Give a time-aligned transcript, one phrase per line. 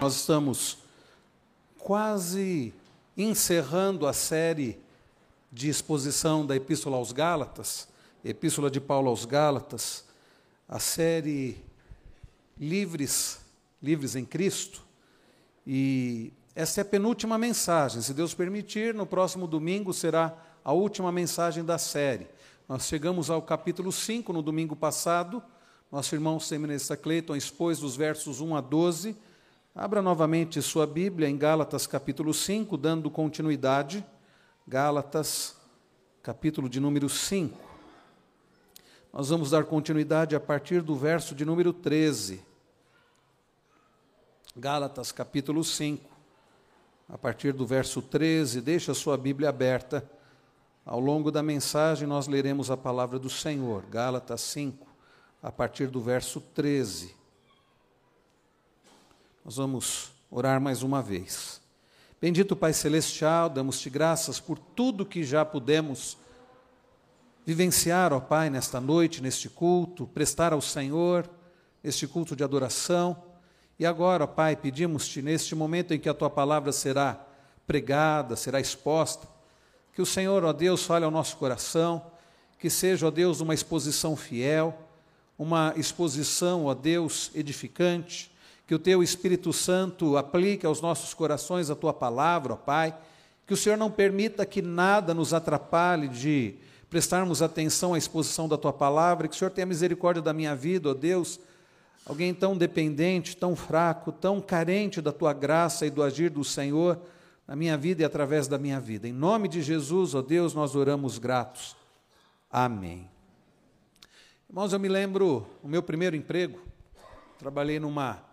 [0.00, 0.78] Nós estamos
[1.76, 2.72] quase
[3.16, 4.78] encerrando a série
[5.50, 7.88] de exposição da Epístola aos Gálatas,
[8.24, 10.04] Epístola de Paulo aos Gálatas,
[10.68, 11.56] a série
[12.56, 13.40] Livres,
[13.82, 14.82] Livres em Cristo.
[15.66, 18.00] E essa é a penúltima mensagem.
[18.00, 20.32] Se Deus permitir, no próximo domingo será
[20.64, 22.28] a última mensagem da série.
[22.68, 25.42] Nós chegamos ao capítulo 5 no domingo passado.
[25.90, 29.16] Nosso irmão Seminarista Cleiton expôs dos versos 1 a 12
[29.74, 34.04] Abra novamente sua Bíblia em Gálatas capítulo 5, dando continuidade.
[34.66, 35.56] Gálatas,
[36.22, 37.56] capítulo de número 5.
[39.12, 42.42] Nós vamos dar continuidade a partir do verso de número 13.
[44.56, 46.04] Gálatas, capítulo 5,
[47.08, 48.60] a partir do verso 13.
[48.60, 50.08] Deixa a sua Bíblia aberta.
[50.84, 53.84] Ao longo da mensagem, nós leremos a palavra do Senhor.
[53.90, 54.86] Gálatas 5,
[55.42, 57.17] a partir do verso 13.
[59.48, 61.58] Nós vamos orar mais uma vez.
[62.20, 66.18] Bendito Pai Celestial, damos-te graças por tudo que já pudemos
[67.46, 71.30] vivenciar, ó Pai, nesta noite, neste culto, prestar ao Senhor,
[71.82, 73.16] este culto de adoração.
[73.78, 77.18] E agora, ó Pai, pedimos-te, neste momento em que a tua palavra será
[77.66, 79.26] pregada, será exposta,
[79.94, 82.04] que o Senhor, ó Deus, fale ao nosso coração,
[82.58, 84.78] que seja, ó Deus, uma exposição fiel,
[85.38, 88.30] uma exposição, ó Deus, edificante,
[88.68, 92.94] que o teu Espírito Santo aplique aos nossos corações a tua palavra, ó Pai,
[93.46, 96.54] que o Senhor não permita que nada nos atrapalhe de
[96.90, 100.90] prestarmos atenção à exposição da tua palavra, que o Senhor tenha misericórdia da minha vida,
[100.90, 101.40] ó Deus,
[102.04, 107.00] alguém tão dependente, tão fraco, tão carente da tua graça e do agir do Senhor
[107.46, 109.08] na minha vida e através da minha vida.
[109.08, 111.74] Em nome de Jesus, ó Deus, nós oramos gratos.
[112.50, 113.08] Amém.
[114.46, 116.60] Irmãos, eu me lembro o meu primeiro emprego,
[117.38, 118.27] trabalhei numa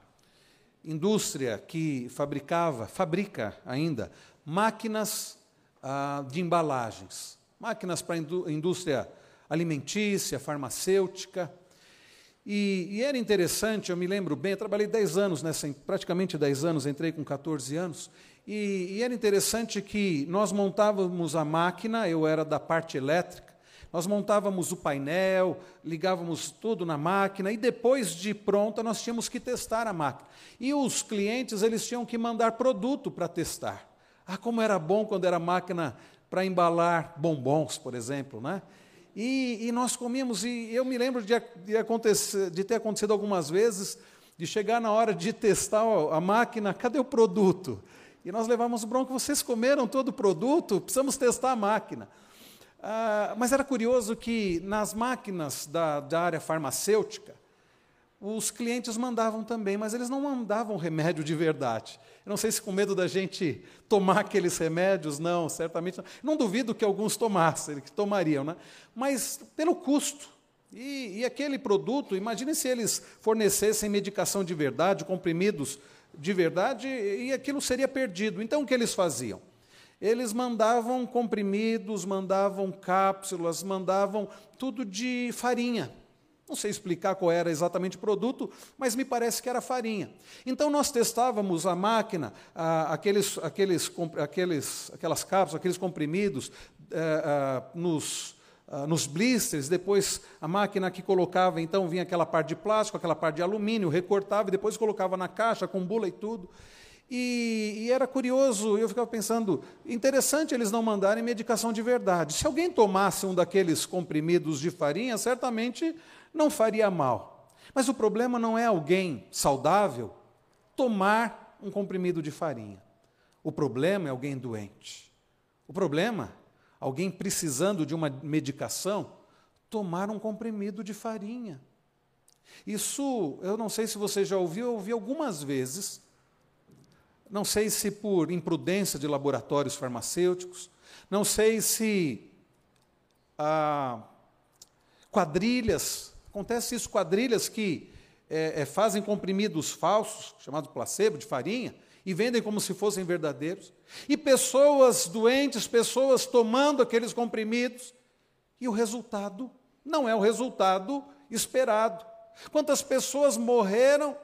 [0.85, 4.11] indústria que fabricava, fabrica ainda,
[4.45, 5.37] máquinas
[5.81, 9.09] ah, de embalagens, máquinas para a indústria
[9.49, 11.51] alimentícia, farmacêutica.
[12.45, 16.63] E, e, era interessante, eu me lembro bem, eu trabalhei 10 anos nessa, praticamente 10
[16.63, 18.11] anos, entrei com 14 anos,
[18.47, 23.44] e, e era interessante que nós montávamos a máquina, eu era da parte elétrica,
[23.95, 29.39] nós montávamos o painel, ligávamos tudo na máquina e depois de pronta nós tínhamos que
[29.39, 30.27] testar a máquina.
[30.59, 33.89] E os clientes eles tinham que mandar produto para testar.
[34.27, 35.95] Ah, como era bom quando era máquina
[36.29, 38.61] para embalar bombons, por exemplo, né?
[39.15, 43.49] E, e, nós comíamos, e eu me lembro de, de, acontecer, de ter acontecido algumas
[43.49, 43.97] vezes,
[44.37, 47.81] de chegar na hora de testar a máquina, cadê o produto?
[48.25, 52.09] E nós levamos bronca, vocês comeram todo o produto, precisamos testar a máquina.
[52.87, 57.33] Ah, mas era curioso que nas máquinas da, da área farmacêutica,
[58.21, 61.99] os clientes mandavam também, mas eles não mandavam remédio de verdade.
[62.23, 66.05] Eu não sei se com medo da gente tomar aqueles remédios, não, certamente não.
[66.21, 68.55] Não duvido que alguns tomassem, que tomariam, né?
[68.93, 70.29] mas pelo custo.
[70.71, 75.79] E, e aquele produto, imagine se eles fornecessem medicação de verdade, comprimidos
[76.13, 78.43] de verdade, e aquilo seria perdido.
[78.43, 79.41] Então o que eles faziam?
[80.05, 85.91] Eles mandavam comprimidos, mandavam cápsulas, mandavam tudo de farinha.
[86.47, 90.13] Não sei explicar qual era exatamente o produto, mas me parece que era farinha.
[90.45, 96.51] Então nós testávamos a máquina, aqueles, aqueles, aqueles, aquelas cápsulas, aqueles comprimidos
[96.91, 98.35] eh, ah, nos,
[98.67, 103.15] ah, nos blisters, depois a máquina que colocava, então vinha aquela parte de plástico, aquela
[103.15, 106.47] parte de alumínio, recortava e depois colocava na caixa com bula e tudo.
[107.09, 112.33] E, e, era curioso, eu ficava pensando, interessante eles não mandarem medicação de verdade.
[112.33, 115.95] Se alguém tomasse um daqueles comprimidos de farinha, certamente
[116.33, 117.53] não faria mal.
[117.73, 120.13] Mas o problema não é alguém saudável
[120.75, 122.81] tomar um comprimido de farinha.
[123.43, 125.11] O problema é alguém doente.
[125.67, 126.33] O problema,
[126.79, 129.11] alguém precisando de uma medicação,
[129.69, 131.61] tomar um comprimido de farinha.
[132.65, 136.01] Isso, eu não sei se você já ouviu, eu ouvi algumas vezes
[137.29, 140.69] não sei se por imprudência de laboratórios farmacêuticos,
[141.09, 142.29] não sei se
[143.37, 144.01] ah,
[145.11, 147.93] quadrilhas, acontece isso, quadrilhas que
[148.29, 151.75] é, é, fazem comprimidos falsos, chamados placebo, de farinha,
[152.05, 153.73] e vendem como se fossem verdadeiros,
[154.07, 157.93] e pessoas doentes, pessoas tomando aqueles comprimidos,
[158.59, 159.49] e o resultado
[159.83, 162.05] não é o resultado esperado.
[162.51, 164.17] Quantas pessoas morreram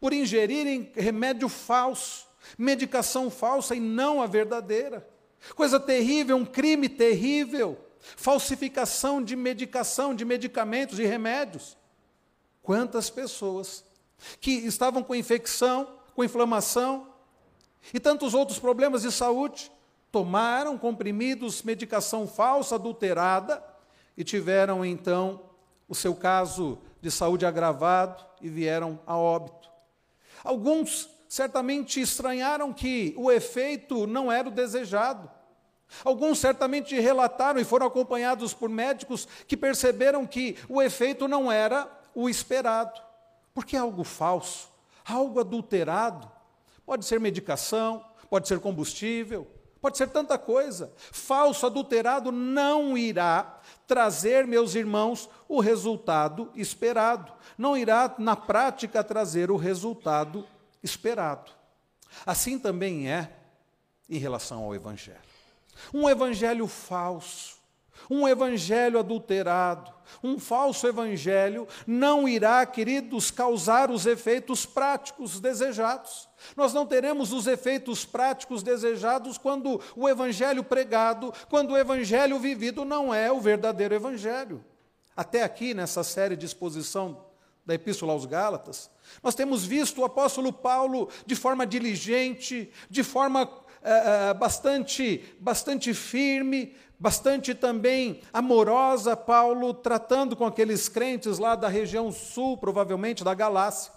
[0.00, 2.27] por ingerirem remédio falso?
[2.56, 5.08] Medicação falsa e não a verdadeira.
[5.54, 7.78] Coisa terrível, um crime terrível.
[8.16, 11.76] Falsificação de medicação, de medicamentos, de remédios.
[12.62, 13.84] Quantas pessoas
[14.40, 17.08] que estavam com infecção, com inflamação
[17.92, 19.70] e tantos outros problemas de saúde.
[20.10, 23.62] Tomaram comprimidos, medicação falsa, adulterada,
[24.16, 25.42] e tiveram então
[25.88, 29.70] o seu caso de saúde agravado e vieram a óbito.
[30.42, 35.30] Alguns certamente estranharam que o efeito não era o desejado.
[36.04, 41.90] Alguns certamente relataram e foram acompanhados por médicos que perceberam que o efeito não era
[42.14, 43.00] o esperado.
[43.54, 44.68] Porque é algo falso,
[45.04, 46.30] algo adulterado.
[46.84, 49.46] Pode ser medicação, pode ser combustível,
[49.80, 50.92] pode ser tanta coisa.
[50.96, 57.32] Falso, adulterado não irá trazer, meus irmãos, o resultado esperado.
[57.56, 60.46] Não irá, na prática, trazer o resultado
[60.88, 61.50] esperado.
[62.24, 63.30] Assim também é
[64.08, 65.28] em relação ao Evangelho.
[65.92, 67.56] Um evangelho falso,
[68.10, 69.92] um evangelho adulterado,
[70.22, 76.28] um falso evangelho não irá, queridos, causar os efeitos práticos desejados.
[76.56, 82.84] Nós não teremos os efeitos práticos desejados quando o evangelho pregado, quando o evangelho vivido
[82.84, 84.64] não é o verdadeiro evangelho.
[85.16, 87.27] Até aqui, nessa série de exposição
[87.68, 88.90] da Epístola aos Gálatas,
[89.22, 93.46] nós temos visto o apóstolo Paulo de forma diligente, de forma
[93.82, 102.10] é, bastante, bastante firme, bastante também amorosa, Paulo tratando com aqueles crentes lá da região
[102.10, 103.92] sul, provavelmente da Galácia,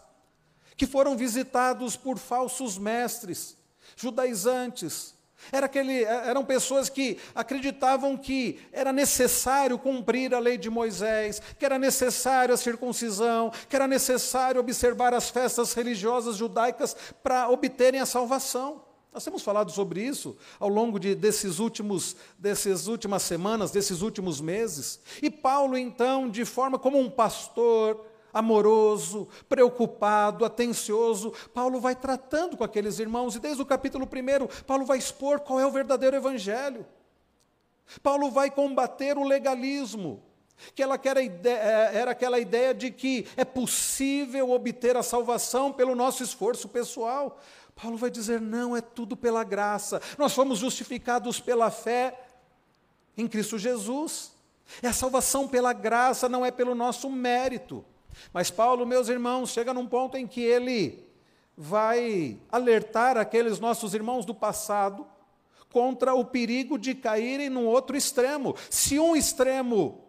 [0.75, 3.55] que foram visitados por falsos mestres,
[3.95, 5.15] judaizantes.
[5.51, 11.65] Era aquele, eram pessoas que acreditavam que era necessário cumprir a lei de Moisés, que
[11.65, 18.05] era necessário a circuncisão, que era necessário observar as festas religiosas judaicas para obterem a
[18.05, 18.83] salvação.
[19.13, 24.39] Nós temos falado sobre isso ao longo de, desses últimos, dessas últimas semanas, desses últimos
[24.39, 25.01] meses.
[25.21, 32.63] E Paulo, então, de forma como um pastor amoroso, preocupado, atencioso, Paulo vai tratando com
[32.63, 36.85] aqueles irmãos, e desde o capítulo 1, Paulo vai expor qual é o verdadeiro evangelho.
[38.01, 40.23] Paulo vai combater o legalismo,
[40.75, 40.87] que é,
[41.93, 47.39] era aquela ideia de que é possível obter a salvação pelo nosso esforço pessoal.
[47.75, 50.01] Paulo vai dizer: não, é tudo pela graça.
[50.17, 52.17] Nós fomos justificados pela fé
[53.17, 54.31] em Cristo Jesus.
[54.81, 57.83] É a salvação pela graça, não é pelo nosso mérito.
[58.33, 61.07] Mas Paulo, meus irmãos, chega num ponto em que ele
[61.55, 65.05] vai alertar aqueles nossos irmãos do passado
[65.71, 68.55] contra o perigo de caírem num outro extremo.
[68.69, 70.01] Se um extremo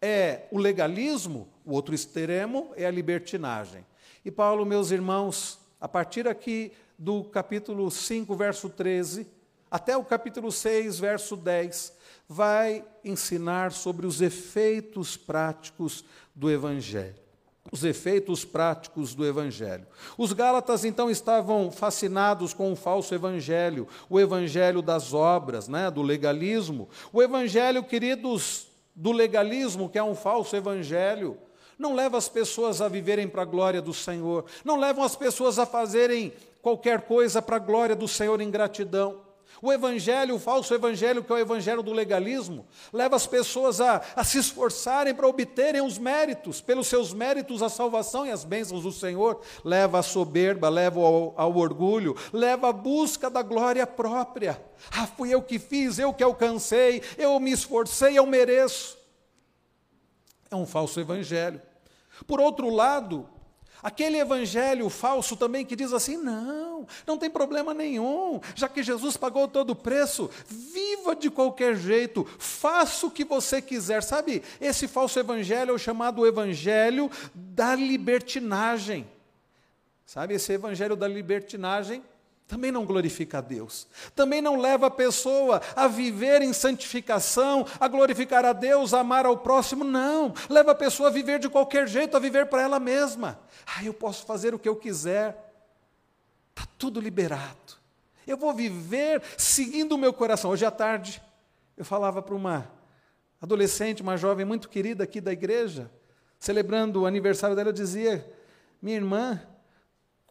[0.00, 3.84] é o legalismo, o outro extremo é a libertinagem.
[4.24, 9.26] E Paulo, meus irmãos, a partir aqui do capítulo 5, verso 13,
[9.70, 11.92] até o capítulo 6, verso 10,
[12.28, 16.04] vai ensinar sobre os efeitos práticos
[16.34, 17.23] do Evangelho.
[17.72, 19.86] Os efeitos práticos do Evangelho.
[20.18, 26.02] Os Gálatas então estavam fascinados com o falso Evangelho, o Evangelho das obras, né, do
[26.02, 26.88] legalismo.
[27.12, 31.38] O Evangelho, queridos, do legalismo, que é um falso Evangelho,
[31.78, 35.58] não leva as pessoas a viverem para a glória do Senhor, não levam as pessoas
[35.58, 36.32] a fazerem
[36.62, 39.23] qualquer coisa para a glória do Senhor em gratidão.
[39.64, 44.02] O evangelho, o falso evangelho, que é o evangelho do legalismo, leva as pessoas a,
[44.14, 48.82] a se esforçarem para obterem os méritos, pelos seus méritos, a salvação e as bênçãos
[48.82, 54.62] do Senhor, leva à soberba, leva ao, ao orgulho, leva à busca da glória própria.
[54.90, 58.98] Ah, fui eu que fiz, eu que alcancei, eu me esforcei, eu mereço.
[60.50, 61.62] É um falso evangelho.
[62.26, 63.26] Por outro lado,
[63.84, 69.14] Aquele evangelho falso também que diz assim: não, não tem problema nenhum, já que Jesus
[69.14, 74.02] pagou todo o preço, viva de qualquer jeito, faça o que você quiser.
[74.02, 79.06] Sabe, esse falso evangelho é o chamado evangelho da libertinagem.
[80.06, 82.02] Sabe, esse evangelho da libertinagem
[82.46, 87.88] também não glorifica a Deus, também não leva a pessoa a viver em santificação, a
[87.88, 91.88] glorificar a Deus, a amar ao próximo, não, leva a pessoa a viver de qualquer
[91.88, 93.40] jeito, a viver para ela mesma.
[93.66, 95.52] Ah, eu posso fazer o que eu quiser,
[96.50, 97.78] está tudo liberado,
[98.26, 100.50] eu vou viver seguindo o meu coração.
[100.50, 101.22] Hoje à tarde,
[101.76, 102.70] eu falava para uma
[103.40, 105.90] adolescente, uma jovem muito querida aqui da igreja,
[106.38, 108.30] celebrando o aniversário dela, eu dizia:
[108.82, 109.40] minha irmã,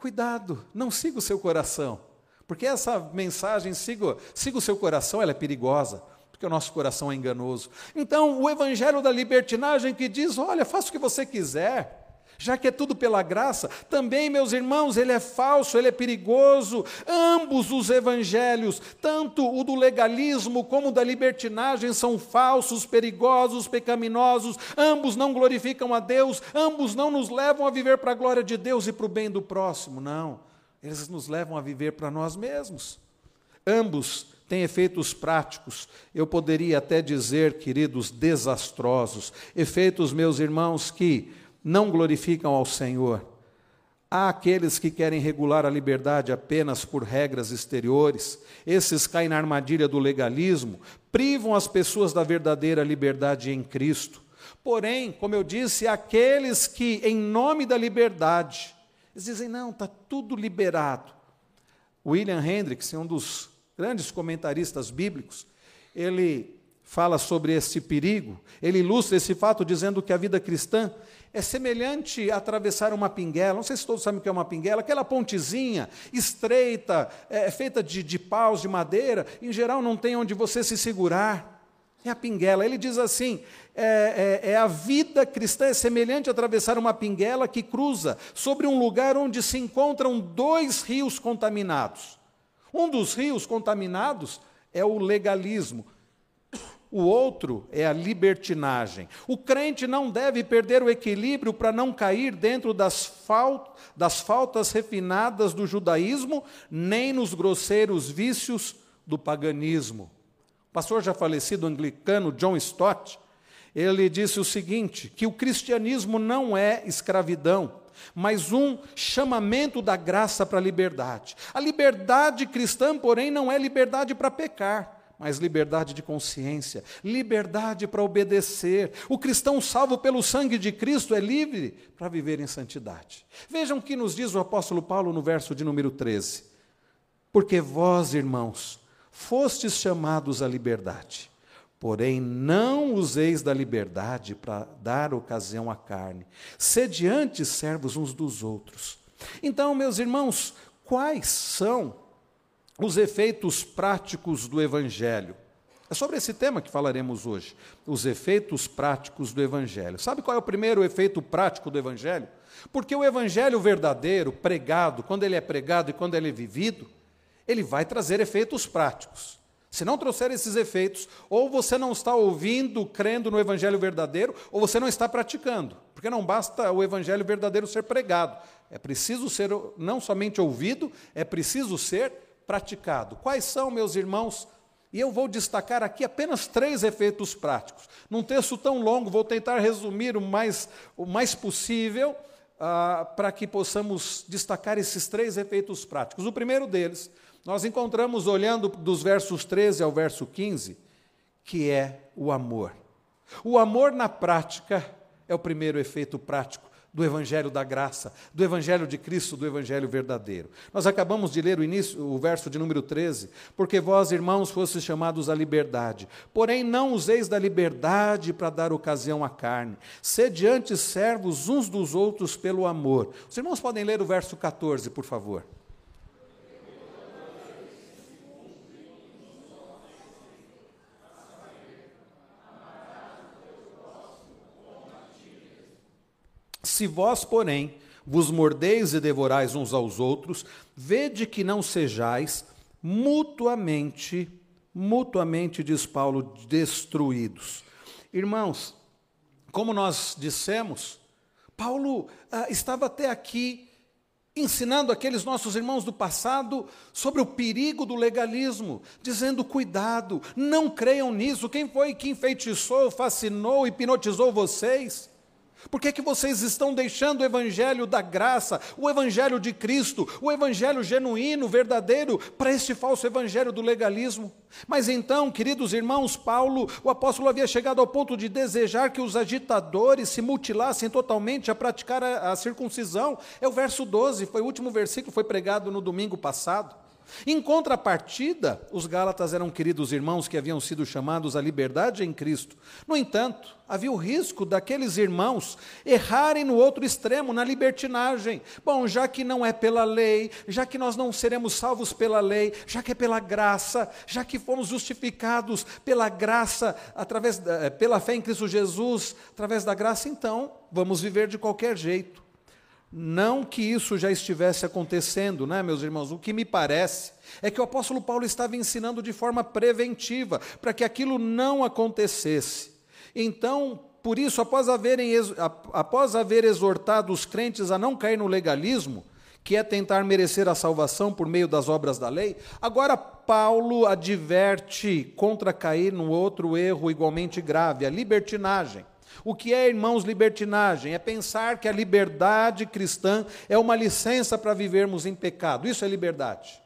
[0.04, 1.98] Cuidado, não siga o seu coração.
[2.46, 7.10] Porque essa mensagem, siga, siga o seu coração, ela é perigosa, porque o nosso coração
[7.10, 7.70] é enganoso.
[7.96, 12.03] Então, o evangelho da libertinagem que diz: olha, faça o que você quiser
[12.38, 16.86] já que é tudo pela graça, também, meus irmãos, ele é falso, ele é perigoso.
[17.08, 24.58] Ambos os evangelhos, tanto o do legalismo como o da libertinagem, são falsos, perigosos, pecaminosos.
[24.78, 28.58] Ambos não glorificam a Deus, ambos não nos levam a viver para a glória de
[28.58, 30.40] Deus e para o bem do próximo, não.
[30.82, 33.00] eles nos levam a viver para nós mesmos.
[33.66, 39.32] Ambos têm efeitos práticos, eu poderia até dizer, queridos, desastrosos.
[39.56, 41.32] Efeitos, meus irmãos, que
[41.64, 43.26] não glorificam ao Senhor.
[44.10, 49.88] Há aqueles que querem regular a liberdade apenas por regras exteriores, esses caem na armadilha
[49.88, 50.80] do legalismo,
[51.12, 54.22] privam as pessoas da verdadeira liberdade em Cristo.
[54.64, 58.76] Porém, como eu disse, aqueles que, em nome da liberdade,
[59.16, 61.12] eles dizem: não, está tudo liberado.
[62.06, 65.48] William Hendricks, um dos grandes comentaristas bíblicos,
[65.96, 70.92] ele fala sobre esse perigo, ele ilustra esse fato dizendo que a vida cristã
[71.34, 73.56] é semelhante a atravessar uma pinguela.
[73.56, 77.82] Não sei se todos sabem o que é uma pinguela, aquela pontezinha estreita, é, feita
[77.82, 81.52] de, de paus, de madeira, em geral não tem onde você se segurar.
[82.06, 82.66] É a pinguela.
[82.66, 83.42] Ele diz assim:
[83.74, 88.68] é, é, é, a vida cristã é semelhante a atravessar uma pinguela que cruza sobre
[88.68, 92.20] um lugar onde se encontram dois rios contaminados.
[92.74, 94.42] Um dos rios contaminados
[94.74, 95.86] é o legalismo,
[96.94, 99.10] o outro é a libertinagem.
[99.28, 104.72] O crente não deve perder o equilíbrio para não cair dentro das, fal das faltas
[104.72, 108.76] refinadas do judaísmo, nem nos grosseiros vícios
[109.08, 110.12] do paganismo.
[110.70, 113.18] O pastor já falecido anglicano John Stott,
[113.76, 117.82] ele disse o seguinte: que o cristianismo não é escravidão,
[118.14, 121.36] mas um chamamento da graça para a liberdade.
[121.56, 128.04] A liberdade cristã, porém, não é liberdade para pecar mas liberdade de consciência, liberdade para
[128.04, 128.92] obedecer.
[129.08, 133.26] O cristão salvo pelo sangue de Cristo é livre para viver em santidade.
[133.50, 136.44] Vejam o que nos diz o apóstolo Paulo no verso de número 13:
[137.32, 138.80] Porque vós, irmãos,
[139.12, 141.30] fostes chamados à liberdade,
[141.80, 146.26] porém não useis da liberdade para dar ocasião à carne,
[146.58, 148.98] sede antes servos uns dos outros.
[149.42, 150.54] Então, meus irmãos,
[150.84, 152.03] quais são
[152.78, 155.36] os efeitos práticos do Evangelho.
[155.90, 160.00] É sobre esse tema que falaremos hoje, os efeitos práticos do Evangelho.
[160.00, 162.28] Sabe qual é o primeiro efeito prático do Evangelho?
[162.72, 166.90] Porque o Evangelho verdadeiro, pregado, quando ele é pregado e quando ele é vivido,
[167.48, 169.40] ele vai trazer efeitos práticos.
[169.70, 174.62] Se não trouxer esses efeitos, ou você não está ouvindo, crendo no Evangelho verdadeiro, ou
[174.62, 175.76] você não está praticando.
[175.94, 178.38] Porque não basta o Evangelho verdadeiro ser pregado,
[178.70, 182.14] é preciso ser não somente ouvido, é preciso ser
[182.46, 183.16] praticado.
[183.18, 184.48] Quais são, meus irmãos?
[184.92, 187.90] E eu vou destacar aqui apenas três efeitos práticos.
[188.10, 192.16] Num texto tão longo, vou tentar resumir o mais, o mais possível
[192.60, 196.26] ah, para que possamos destacar esses três efeitos práticos.
[196.26, 197.10] O primeiro deles,
[197.44, 200.78] nós encontramos olhando dos versos 13 ao verso 15,
[201.44, 202.72] que é o amor.
[203.44, 204.86] O amor na prática
[205.28, 209.88] é o primeiro efeito prático do Evangelho da graça, do Evangelho de Cristo, do Evangelho
[209.90, 210.50] verdadeiro.
[210.72, 214.84] Nós acabamos de ler o início, o verso de número 13, porque vós, irmãos, fostes
[214.84, 220.80] chamados à liberdade, porém não useis da liberdade para dar ocasião à carne, sede antes
[220.80, 223.14] servos uns dos outros pelo amor.
[223.28, 225.44] Os irmãos podem ler o verso 14, por favor.
[236.64, 237.76] Se vós, porém,
[238.08, 242.46] vos mordeis e devorais uns aos outros, vede que não sejais
[242.82, 244.30] mutuamente,
[244.74, 247.64] mutuamente, diz Paulo, destruídos.
[248.14, 248.74] Irmãos,
[249.52, 251.00] como nós dissemos,
[251.56, 253.70] Paulo ah, estava até aqui
[254.36, 261.14] ensinando aqueles nossos irmãos do passado sobre o perigo do legalismo, dizendo: cuidado, não creiam
[261.14, 261.50] nisso.
[261.50, 265.13] Quem foi que enfeitiçou, fascinou, hipnotizou vocês?
[265.70, 270.08] Por que, é que vocês estão deixando o Evangelho da graça, o Evangelho de Cristo,
[270.22, 274.32] o Evangelho genuíno, verdadeiro, para este falso Evangelho do legalismo?
[274.68, 279.16] Mas então, queridos irmãos, Paulo, o apóstolo havia chegado ao ponto de desejar que os
[279.16, 283.18] agitadores se mutilassem totalmente a praticar a, a circuncisão.
[283.42, 286.83] É o verso 12, foi o último versículo, foi pregado no domingo passado.
[287.26, 292.58] Em contrapartida, os Gálatas eram queridos irmãos que haviam sido chamados à liberdade em Cristo.
[292.88, 298.42] No entanto, havia o risco daqueles irmãos errarem no outro extremo, na libertinagem.
[298.64, 302.54] Bom, já que não é pela lei, já que nós não seremos salvos pela lei,
[302.68, 308.00] já que é pela graça, já que fomos justificados pela graça, através da, eh, pela
[308.00, 312.23] fé em Cristo Jesus, através da graça, então vamos viver de qualquer jeito.
[312.96, 316.12] Não que isso já estivesse acontecendo, né, meus irmãos?
[316.12, 320.74] O que me parece é que o apóstolo Paulo estava ensinando de forma preventiva, para
[320.74, 322.70] que aquilo não acontecesse.
[323.16, 325.12] Então, por isso, após, haverem,
[325.74, 329.04] após haver exortado os crentes a não cair no legalismo,
[329.44, 332.38] que é tentar merecer a salvação por meio das obras da lei.
[332.62, 338.86] Agora, Paulo adverte contra cair no outro erro igualmente grave, a libertinagem.
[339.24, 340.94] O que é, irmãos, libertinagem?
[340.94, 345.68] É pensar que a liberdade cristã é uma licença para vivermos em pecado.
[345.68, 346.62] Isso é liberdade.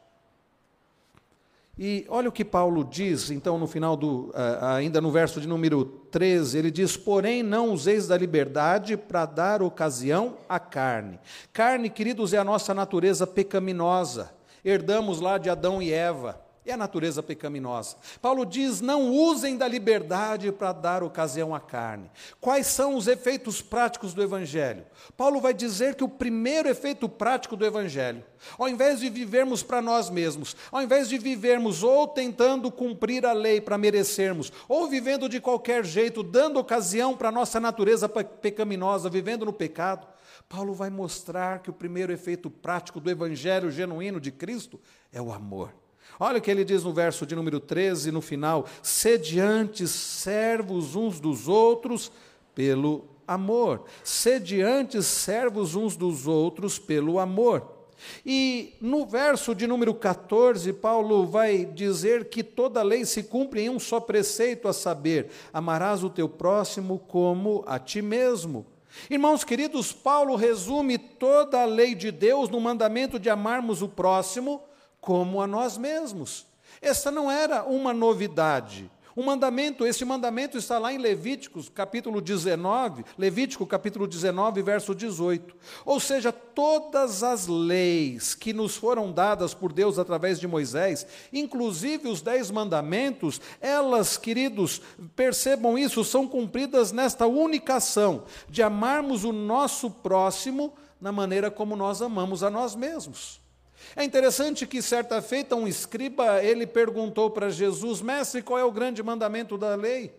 [1.78, 5.46] E olha o que Paulo diz, então, no final do, uh, ainda no verso de
[5.46, 11.20] número 13, ele diz: Porém, não useis da liberdade para dar ocasião à carne.
[11.52, 14.32] Carne, queridos, é a nossa natureza pecaminosa.
[14.64, 17.96] Herdamos lá de Adão e Eva é a natureza pecaminosa.
[18.20, 22.10] Paulo diz: não usem da liberdade para dar ocasião à carne.
[22.40, 24.84] Quais são os efeitos práticos do Evangelho?
[25.16, 28.22] Paulo vai dizer que o primeiro efeito prático do Evangelho,
[28.58, 33.32] ao invés de vivermos para nós mesmos, ao invés de vivermos ou tentando cumprir a
[33.32, 39.08] lei para merecermos, ou vivendo de qualquer jeito, dando ocasião para a nossa natureza pecaminosa,
[39.08, 40.06] vivendo no pecado,
[40.48, 44.80] Paulo vai mostrar que o primeiro efeito prático do Evangelho genuíno de Cristo
[45.12, 45.72] é o amor.
[46.18, 51.20] Olha o que ele diz no verso de número 13, no final: sediantes servos uns
[51.20, 52.10] dos outros
[52.54, 53.84] pelo amor.
[54.02, 57.78] Sediantes servos uns dos outros pelo amor.
[58.24, 63.70] E no verso de número 14, Paulo vai dizer que toda lei se cumpre em
[63.70, 68.66] um só preceito, a saber, amarás o teu próximo como a ti mesmo.
[69.10, 74.62] Irmãos queridos, Paulo resume toda a lei de Deus no mandamento de amarmos o próximo
[75.08, 76.44] como a nós mesmos.
[76.82, 78.90] Essa não era uma novidade.
[79.16, 85.56] O mandamento, esse mandamento está lá em Levíticos, capítulo 19, Levítico, capítulo 19, verso 18.
[85.86, 92.06] Ou seja, todas as leis que nos foram dadas por Deus através de Moisés, inclusive
[92.06, 94.82] os dez mandamentos, elas, queridos,
[95.16, 101.74] percebam isso, são cumpridas nesta única ação de amarmos o nosso próximo na maneira como
[101.76, 103.47] nós amamos a nós mesmos.
[103.96, 108.72] É interessante que certa feita um escriba, ele perguntou para Jesus, mestre, qual é o
[108.72, 110.14] grande mandamento da lei?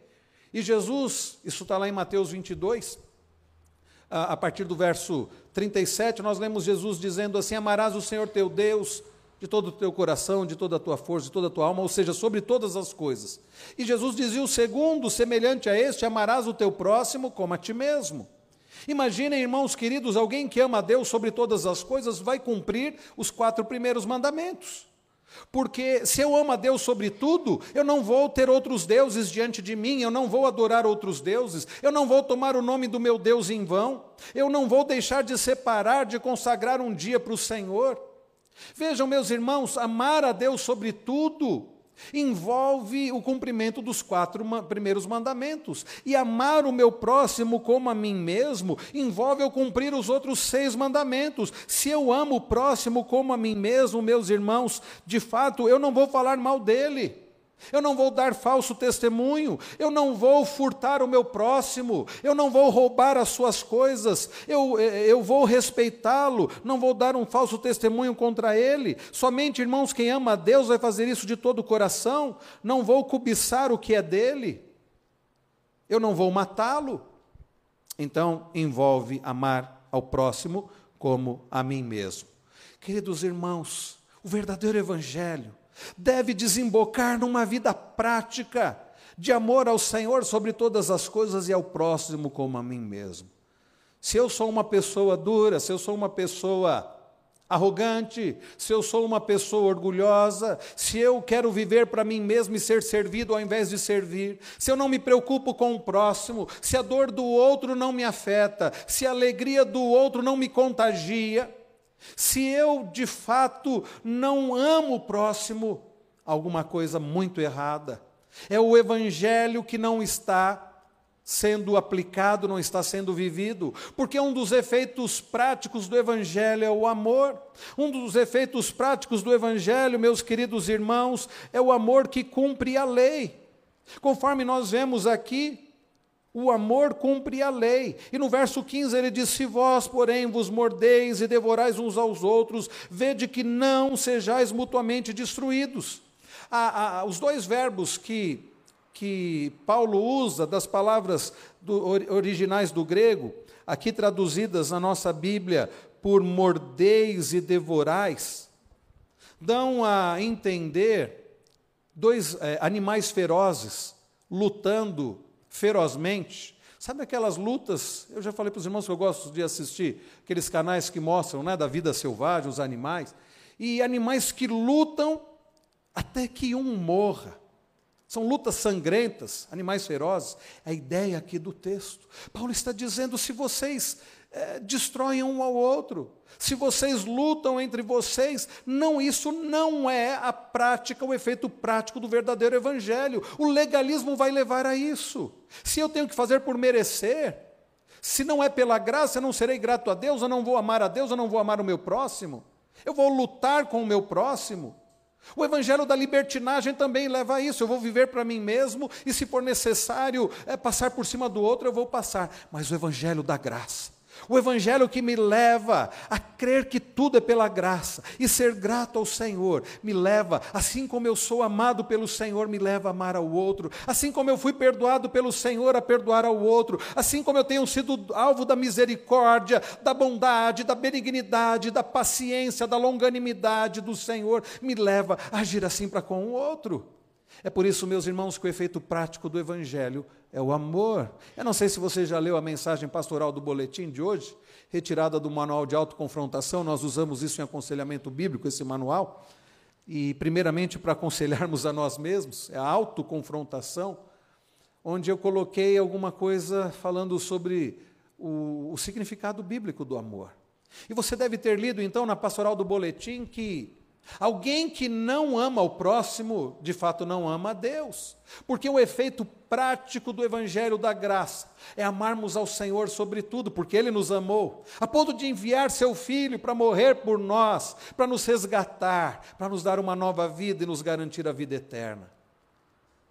[0.54, 3.00] E Jesus, isso está lá em Mateus 22,
[4.10, 8.50] a, a partir do verso 37, nós lemos Jesus dizendo assim, amarás o Senhor teu
[8.50, 9.04] Deus
[9.40, 11.82] de todo o teu coração, de toda a tua força, de toda a tua alma,
[11.82, 13.40] ou seja, sobre todas as coisas.
[13.78, 17.74] E Jesus dizia o segundo, semelhante a este, amarás o teu próximo como a ti
[17.74, 18.28] mesmo.
[18.88, 23.30] Imaginem, irmãos queridos, alguém que ama a Deus sobre todas as coisas vai cumprir os
[23.32, 24.88] quatro primeiros mandamentos.
[25.52, 29.62] Porque se eu amo a Deus sobre tudo, eu não vou ter outros deuses diante
[29.62, 33.00] de mim, eu não vou adorar outros deuses, eu não vou tomar o nome do
[33.00, 37.34] meu Deus em vão, eu não vou deixar de separar, de consagrar um dia para
[37.34, 38.00] o Senhor.
[38.76, 41.79] Vejam, meus irmãos, amar a Deus sobre tudo
[42.14, 45.86] envolve o cumprimento dos quatro primeiros mandamentos.
[46.06, 50.76] E amar o meu próximo como a mim mesmo envolve eu cumprir os outros seis
[50.76, 51.52] mandamentos.
[51.68, 55.94] Se eu amo o próximo como a mim mesmo, meus irmãos, de fato eu não
[55.94, 57.29] vou falar mal dele.
[57.72, 62.50] Eu não vou dar falso testemunho, eu não vou furtar o meu próximo, eu não
[62.50, 68.16] vou roubar as suas coisas, eu, eu vou respeitá-lo, não vou dar um falso testemunho
[68.16, 68.98] contra ele.
[69.12, 73.04] Somente, irmãos, quem ama a Deus vai fazer isso de todo o coração, não vou
[73.04, 74.64] cobiçar o que é dele,
[75.90, 77.02] eu não vou matá-lo.
[77.98, 82.30] Então, envolve amar ao próximo como a mim mesmo.
[82.80, 85.59] Queridos irmãos, o verdadeiro Evangelho
[85.98, 88.80] deve desembocar numa vida prática
[89.18, 93.30] de amor ao Senhor sobre todas as coisas e ao próximo como a mim mesmo.
[94.00, 96.96] Se eu sou uma pessoa dura, se eu sou uma pessoa
[97.50, 102.60] arrogante, se eu sou uma pessoa orgulhosa, se eu quero viver para mim mesmo e
[102.60, 106.78] ser servido ao invés de servir, se eu não me preocupo com o próximo, se
[106.78, 111.54] a dor do outro não me afeta, se a alegria do outro não me contagia,
[112.16, 115.82] se eu de fato não amo o próximo,
[116.26, 118.02] alguma coisa muito errada.
[118.50, 120.70] É o evangelho que não está
[121.30, 126.88] sendo aplicado, não está sendo vivido, porque um dos efeitos práticos do Evangelho é o
[126.88, 127.40] amor.
[127.78, 132.84] Um dos efeitos práticos do Evangelho, meus queridos irmãos, é o amor que cumpre a
[132.84, 133.48] lei.
[134.02, 135.69] Conforme nós vemos aqui,
[136.34, 137.98] o amor cumpre a lei.
[138.12, 142.24] E no verso 15 ele diz: Se vós, porém, vos mordeis e devorais uns aos
[142.24, 146.02] outros, vede que não sejais mutuamente destruídos.
[147.08, 148.40] Os dois verbos que,
[148.94, 153.34] que Paulo usa, das palavras do, originais do grego,
[153.66, 155.70] aqui traduzidas na nossa Bíblia
[156.02, 158.50] por mordeis e devorais,
[159.40, 161.42] dão a entender
[161.94, 163.96] dois é, animais ferozes
[164.32, 165.20] lutando
[165.60, 168.08] ferozmente, Sabe aquelas lutas?
[168.10, 171.44] Eu já falei para os irmãos que eu gosto de assistir aqueles canais que mostram
[171.44, 173.14] né, da vida selvagem, os animais,
[173.60, 175.22] e animais que lutam
[175.94, 177.38] até que um morra.
[178.08, 180.38] São lutas sangrentas, animais ferozes.
[180.66, 182.08] É a ideia aqui do texto.
[182.32, 183.98] Paulo está dizendo: se vocês
[184.32, 190.32] é, destroem um ao outro, se vocês lutam entre vocês, não, isso não é a
[190.32, 193.22] prática, o efeito prático do verdadeiro evangelho.
[193.38, 195.34] O legalismo vai levar a isso.
[195.64, 197.36] Se eu tenho que fazer por merecer,
[198.02, 200.82] se não é pela graça, eu não serei grato a Deus, eu não vou amar
[200.82, 202.44] a Deus, eu não vou amar o meu próximo.
[202.86, 204.76] Eu vou lutar com o meu próximo.
[205.36, 207.64] O evangelho da libertinagem também leva a isso.
[207.64, 211.42] Eu vou viver para mim mesmo e, se for necessário é, passar por cima do
[211.42, 212.34] outro, eu vou passar.
[212.50, 217.22] Mas o evangelho da graça o Evangelho que me leva a crer que tudo é
[217.22, 222.08] pela graça e ser grato ao Senhor, me leva, assim como eu sou amado pelo
[222.08, 225.82] Senhor, me leva a amar ao outro, assim como eu fui perdoado pelo Senhor, a
[225.82, 231.72] perdoar ao outro, assim como eu tenho sido alvo da misericórdia, da bondade, da benignidade,
[231.72, 236.99] da paciência, da longanimidade do Senhor, me leva a agir assim para com o outro.
[237.44, 241.12] É por isso, meus irmãos, que o efeito prático do Evangelho é o amor.
[241.36, 244.36] Eu não sei se você já leu a mensagem pastoral do boletim de hoje,
[244.70, 249.28] retirada do manual de autoconfrontação, nós usamos isso em aconselhamento bíblico, esse manual.
[249.88, 253.98] E, primeiramente, para aconselharmos a nós mesmos, é a autoconfrontação,
[254.84, 257.80] onde eu coloquei alguma coisa falando sobre
[258.18, 260.32] o, o significado bíblico do amor.
[260.88, 263.79] E você deve ter lido, então, na pastoral do boletim, que
[264.20, 269.24] Alguém que não ama o próximo, de fato não ama a Deus, porque o efeito
[269.24, 274.88] prático do Evangelho da graça é amarmos ao Senhor sobretudo, porque Ele nos amou, a
[274.88, 279.80] ponto de enviar Seu Filho para morrer por nós, para nos resgatar, para nos dar
[279.80, 282.12] uma nova vida e nos garantir a vida eterna.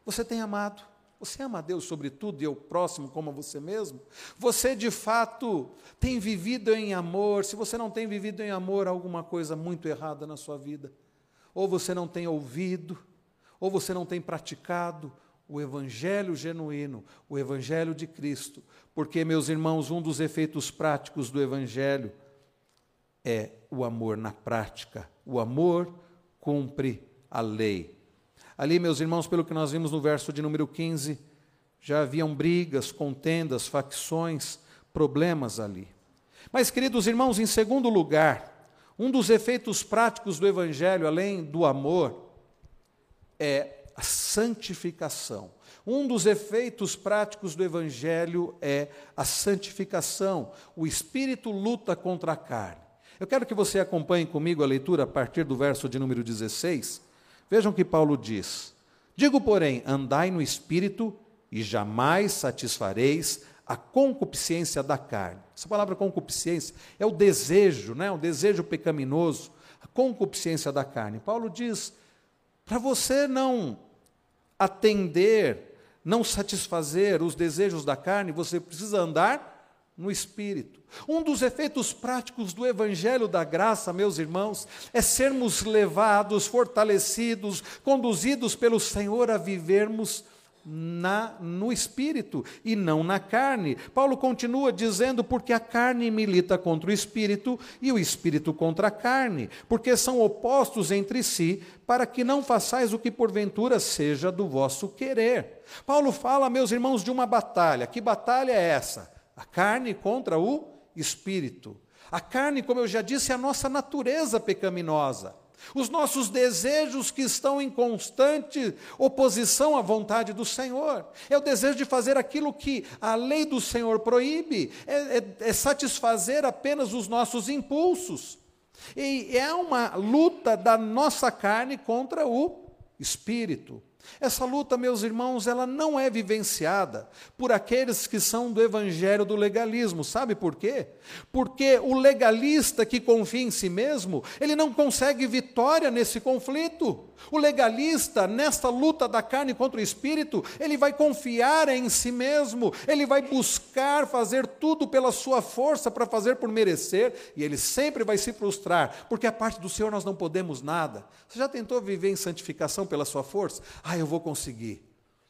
[0.05, 0.88] Você tem amado?
[1.21, 4.01] Você ama a Deus sobre tudo e o próximo como a você mesmo?
[4.39, 7.45] Você de fato tem vivido em amor?
[7.45, 10.93] Se você não tem vivido em amor, há alguma coisa muito errada na sua vida.
[11.53, 12.97] Ou você não tem ouvido,
[13.59, 15.13] ou você não tem praticado
[15.49, 18.63] o evangelho genuíno, o evangelho de Cristo.
[18.95, 22.13] Porque, meus irmãos, um dos efeitos práticos do evangelho
[23.25, 25.11] é o amor na prática.
[25.27, 25.93] O amor
[26.39, 27.98] cumpre a lei.
[28.59, 31.17] Ali, meus irmãos, pelo que nós vimos no verso de número 15,
[31.81, 34.59] já haviam brigas, contendas, facções,
[34.93, 35.87] problemas ali.
[36.51, 38.69] Mas, queridos irmãos, em segundo lugar,
[38.99, 42.33] um dos efeitos práticos do Evangelho, além do amor,
[43.39, 45.53] é a santificação.
[45.87, 50.51] Um dos efeitos práticos do Evangelho é a santificação.
[50.75, 52.83] O Espírito luta contra a carne.
[53.21, 57.07] Eu quero que você acompanhe comigo a leitura a partir do verso de número 16
[57.51, 58.75] Vejam o que Paulo diz:
[59.17, 61.15] Digo, porém, andai no espírito
[61.51, 65.41] e jamais satisfareis a concupiscência da carne.
[65.57, 68.11] Essa palavra concupiscência é o desejo, né?
[68.11, 69.51] o desejo pecaminoso,
[69.83, 71.21] a concupiscência da carne.
[71.21, 71.93] Paulo diz:
[72.65, 73.79] para você não
[74.59, 79.58] atender, não satisfazer os desejos da carne, você precisa andar
[79.99, 80.81] no espírito.
[81.09, 88.55] Um dos efeitos práticos do evangelho da graça, meus irmãos, é sermos levados, fortalecidos, conduzidos
[88.55, 90.25] pelo Senhor a vivermos
[90.65, 93.77] na, no espírito e não na carne.
[93.93, 98.93] Paulo continua dizendo: porque a carne milita contra o espírito e o espírito contra a
[98.93, 104.47] carne, porque são opostos entre si, para que não façais o que porventura seja do
[104.47, 105.65] vosso querer.
[105.85, 107.87] Paulo fala, meus irmãos, de uma batalha.
[107.87, 109.18] Que batalha é essa?
[109.39, 111.81] A carne contra o espírito.
[112.11, 115.33] A carne, como eu já disse, é a nossa natureza pecaminosa.
[115.77, 121.07] Os nossos desejos que estão em constante oposição à vontade do Senhor.
[121.31, 125.53] É o desejo de fazer aquilo que a lei do Senhor proíbe, é, é, é
[125.53, 128.39] satisfazer apenas os nossos impulsos.
[128.97, 133.81] E é uma luta da nossa carne contra o espírito.
[134.21, 139.37] Essa luta, meus irmãos, ela não é vivenciada por aqueles que são do evangelho do
[139.37, 140.03] legalismo.
[140.03, 140.89] Sabe por quê?
[141.31, 147.05] Porque o legalista que confia em si mesmo, ele não consegue vitória nesse conflito.
[147.31, 152.73] O legalista, nesta luta da carne contra o espírito, ele vai confiar em si mesmo,
[152.87, 158.05] ele vai buscar fazer tudo pela sua força para fazer por merecer, e ele sempre
[158.05, 161.05] vai se frustrar, porque a parte do Senhor nós não podemos nada.
[161.29, 163.63] Você já tentou viver em santificação pela sua força?
[163.91, 164.83] Ah, eu vou conseguir.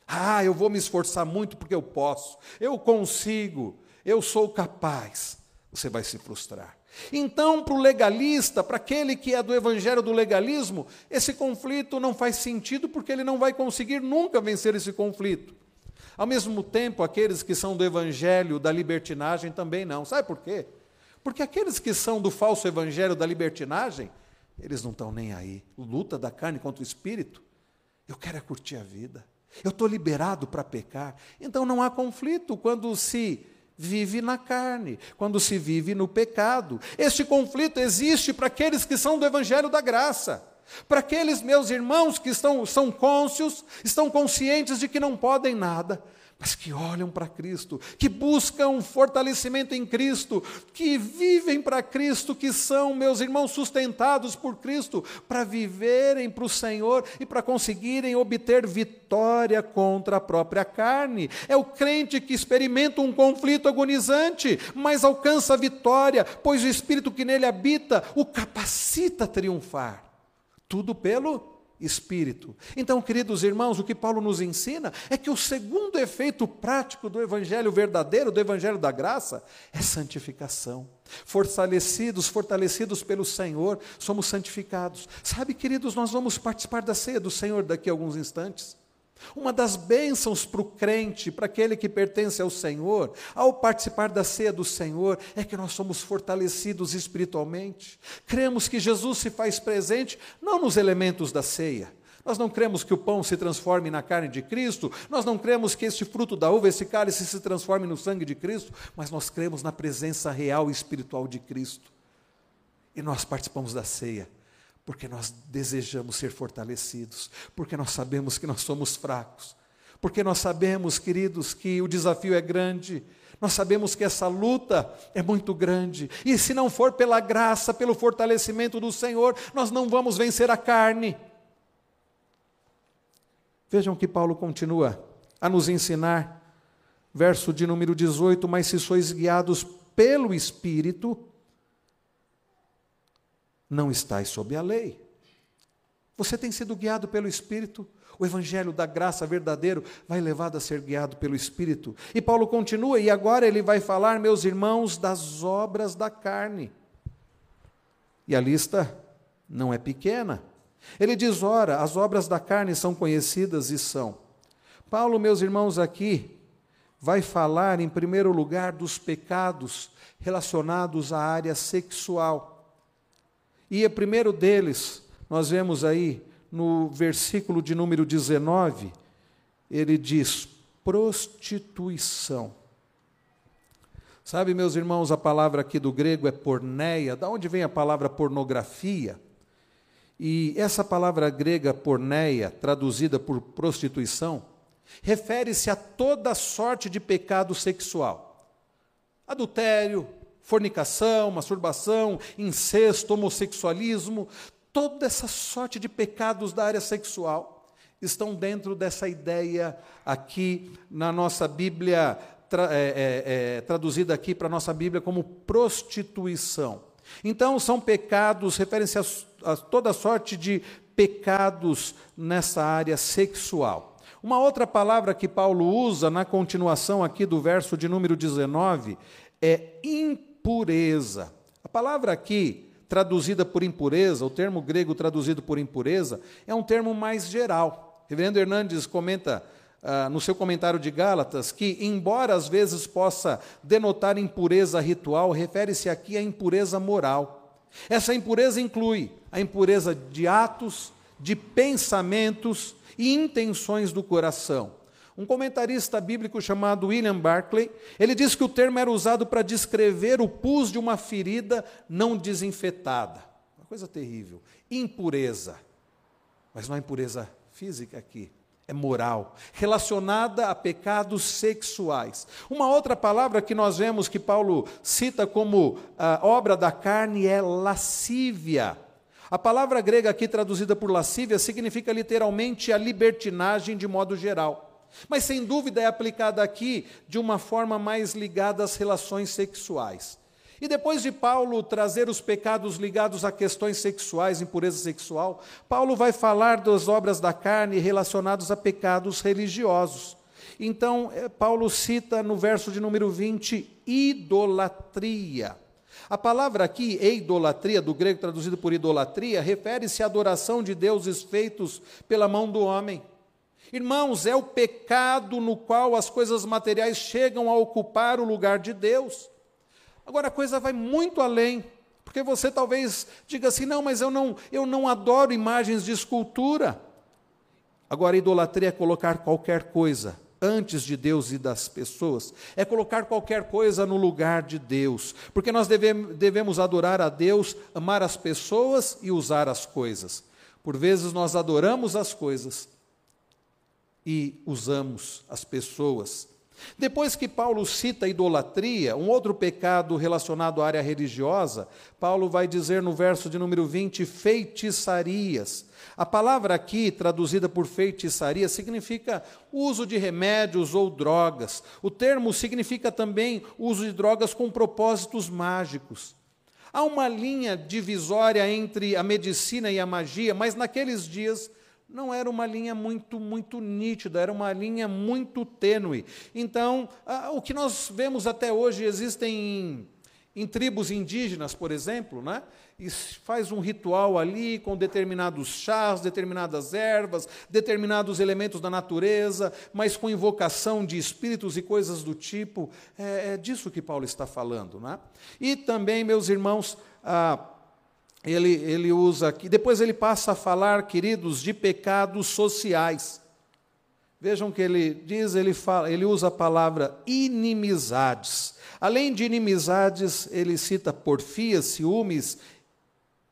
[0.04, 2.36] Ah, eu vou me esforçar muito porque eu posso.
[2.58, 3.78] Eu consigo.
[4.04, 5.38] Eu sou capaz.
[5.70, 6.76] Você vai se frustrar.
[7.12, 12.12] Então, para o legalista, para aquele que é do evangelho do legalismo, esse conflito não
[12.12, 15.54] faz sentido porque ele não vai conseguir nunca vencer esse conflito.
[16.16, 20.04] Ao mesmo tempo, aqueles que são do evangelho da libertinagem também não.
[20.04, 20.66] Sabe por quê?
[21.22, 24.10] Porque aqueles que são do falso evangelho da libertinagem,
[24.58, 25.62] eles não estão nem aí.
[25.78, 27.46] Luta da carne contra o espírito.
[28.08, 29.24] Eu quero é curtir a vida.
[29.62, 31.14] Eu estou liberado para pecar.
[31.40, 36.80] Então não há conflito quando se vive na carne, quando se vive no pecado.
[36.96, 40.42] Este conflito existe para aqueles que são do evangelho da graça.
[40.86, 46.02] Para aqueles meus irmãos que estão, são cônscios, estão conscientes de que não podem nada,
[46.38, 52.52] mas que olham para Cristo, que buscam fortalecimento em Cristo, que vivem para Cristo, que
[52.52, 58.68] são, meus irmãos, sustentados por Cristo, para viverem para o Senhor e para conseguirem obter
[58.68, 61.28] vitória contra a própria carne.
[61.48, 67.10] É o crente que experimenta um conflito agonizante, mas alcança a vitória, pois o Espírito
[67.10, 70.04] que nele habita o capacita a triunfar.
[70.68, 72.56] Tudo pelo Espírito.
[72.76, 77.20] Então, queridos irmãos, o que Paulo nos ensina é que o segundo efeito prático do
[77.20, 80.88] Evangelho verdadeiro, do Evangelho da graça, é santificação.
[81.24, 85.08] Fortalecidos, fortalecidos pelo Senhor, somos santificados.
[85.22, 88.76] Sabe, queridos, nós vamos participar da ceia do Senhor daqui a alguns instantes.
[89.34, 94.24] Uma das bênçãos para o crente, para aquele que pertence ao Senhor, ao participar da
[94.24, 97.98] ceia do Senhor, é que nós somos fortalecidos espiritualmente.
[98.26, 101.92] Cremos que Jesus se faz presente não nos elementos da ceia.
[102.24, 105.74] Nós não cremos que o pão se transforme na carne de Cristo, nós não cremos
[105.74, 109.30] que este fruto da uva, esse cálice se transforme no sangue de Cristo, mas nós
[109.30, 111.90] cremos na presença real e espiritual de Cristo.
[112.94, 114.28] E nós participamos da ceia
[114.88, 119.54] porque nós desejamos ser fortalecidos, porque nós sabemos que nós somos fracos,
[120.00, 123.04] porque nós sabemos, queridos, que o desafio é grande,
[123.38, 127.94] nós sabemos que essa luta é muito grande, e se não for pela graça, pelo
[127.94, 131.14] fortalecimento do Senhor, nós não vamos vencer a carne.
[133.68, 135.06] Vejam que Paulo continua
[135.38, 136.50] a nos ensinar,
[137.12, 141.27] verso de número 18: Mas se sois guiados pelo Espírito,
[143.68, 145.00] não estáis sob a lei.
[146.16, 147.86] Você tem sido guiado pelo Espírito.
[148.18, 151.94] O Evangelho da graça verdadeiro vai levado a ser guiado pelo Espírito.
[152.12, 156.72] E Paulo continua, e agora ele vai falar, meus irmãos, das obras da carne.
[158.26, 158.92] E a lista
[159.48, 160.42] não é pequena.
[160.98, 164.18] Ele diz: ora, as obras da carne são conhecidas e são.
[164.90, 166.36] Paulo, meus irmãos, aqui
[167.00, 172.57] vai falar, em primeiro lugar, dos pecados relacionados à área sexual.
[173.70, 178.92] E o primeiro deles, nós vemos aí no versículo de número 19,
[179.70, 180.48] ele diz:
[180.84, 182.54] prostituição.
[184.24, 188.08] Sabe, meus irmãos, a palavra aqui do grego é porneia, da onde vem a palavra
[188.08, 189.18] pornografia?
[190.20, 194.42] E essa palavra grega porneia, traduzida por prostituição,
[195.02, 198.46] refere-se a toda sorte de pecado sexual.
[199.26, 200.06] Adultério,
[200.48, 204.26] fornicação, masturbação, incesto, homossexualismo,
[204.72, 207.66] toda essa sorte de pecados da área sexual
[208.00, 213.22] estão dentro dessa ideia aqui na nossa Bíblia, tra, é, é,
[213.56, 216.80] é, traduzida aqui para a nossa Bíblia como prostituição.
[217.22, 220.62] Então, são pecados, referem-se a, a toda sorte de
[220.96, 223.98] pecados nessa área sexual.
[224.22, 228.96] Uma outra palavra que Paulo usa na continuação aqui do verso de número 19
[229.42, 229.74] é
[230.48, 231.30] impureza.
[231.62, 236.94] A palavra aqui, traduzida por impureza, o termo grego traduzido por impureza, é um termo
[236.94, 238.06] mais geral.
[238.08, 239.44] Reverendo Hernandes comenta
[239.82, 245.90] ah, no seu comentário de Gálatas que, embora às vezes possa denotar impureza ritual, refere-se
[245.90, 247.60] aqui à impureza moral.
[247.90, 254.77] Essa impureza inclui a impureza de atos, de pensamentos e intenções do coração.
[255.18, 260.20] Um comentarista bíblico chamado William Barclay, ele diz que o termo era usado para descrever
[260.20, 263.20] o pus de uma ferida não desinfetada.
[263.58, 264.40] Uma coisa terrível.
[264.70, 265.58] Impureza.
[266.54, 268.30] Mas não é impureza física aqui,
[268.68, 272.24] é moral, relacionada a pecados sexuais.
[272.48, 277.42] Uma outra palavra que nós vemos que Paulo cita como ah, obra da carne é
[277.42, 278.78] lascívia.
[279.28, 284.67] A palavra grega aqui traduzida por lascívia significa literalmente a libertinagem de modo geral.
[285.08, 290.18] Mas sem dúvida é aplicada aqui de uma forma mais ligada às relações sexuais.
[290.60, 296.10] E depois de Paulo trazer os pecados ligados a questões sexuais, impureza sexual, Paulo vai
[296.10, 300.16] falar das obras da carne relacionados a pecados religiosos.
[300.58, 305.56] Então, eh, Paulo cita no verso de número 20, idolatria.
[306.10, 311.80] A palavra aqui, idolatria, do grego traduzido por idolatria, refere-se à adoração de deuses feitos
[312.08, 313.02] pela mão do homem.
[313.72, 318.72] Irmãos, é o pecado no qual as coisas materiais chegam a ocupar o lugar de
[318.72, 319.28] Deus.
[320.06, 321.64] Agora a coisa vai muito além,
[322.04, 326.80] porque você talvez diga assim: "Não, mas eu não, eu não adoro imagens de escultura".
[327.90, 333.50] Agora idolatria é colocar qualquer coisa antes de Deus e das pessoas, é colocar qualquer
[333.50, 339.10] coisa no lugar de Deus, porque nós devemos adorar a Deus, amar as pessoas e
[339.10, 340.22] usar as coisas.
[340.62, 342.68] Por vezes nós adoramos as coisas
[344.10, 346.26] e usamos as pessoas.
[346.78, 351.68] Depois que Paulo cita a idolatria, um outro pecado relacionado à área religiosa,
[352.00, 355.66] Paulo vai dizer no verso de número 20: feitiçarias.
[355.94, 361.62] A palavra aqui, traduzida por feitiçaria, significa uso de remédios ou drogas.
[361.82, 366.16] O termo significa também uso de drogas com propósitos mágicos.
[366.72, 371.50] Há uma linha divisória entre a medicina e a magia, mas naqueles dias
[371.88, 376.04] não era uma linha muito, muito nítida, era uma linha muito tênue.
[376.34, 376.88] Então,
[377.32, 379.88] o que nós vemos até hoje existem
[380.36, 382.42] em, tribos indígenas, por exemplo, né?
[382.78, 389.96] e faz um ritual ali com determinados chás, determinadas ervas, determinados elementos da natureza, mas
[389.96, 392.70] com invocação de espíritos e coisas do tipo.
[392.96, 394.78] É, é disso que Paulo está falando.
[394.78, 394.98] Né?
[395.40, 397.57] E também, meus irmãos, ah,
[398.24, 403.20] ele, ele usa aqui, depois ele passa a falar, queridos, de pecados sociais.
[404.20, 408.54] Vejam que ele diz, ele, fala, ele usa a palavra inimizades.
[408.80, 412.38] Além de inimizades, ele cita porfias, ciúmes,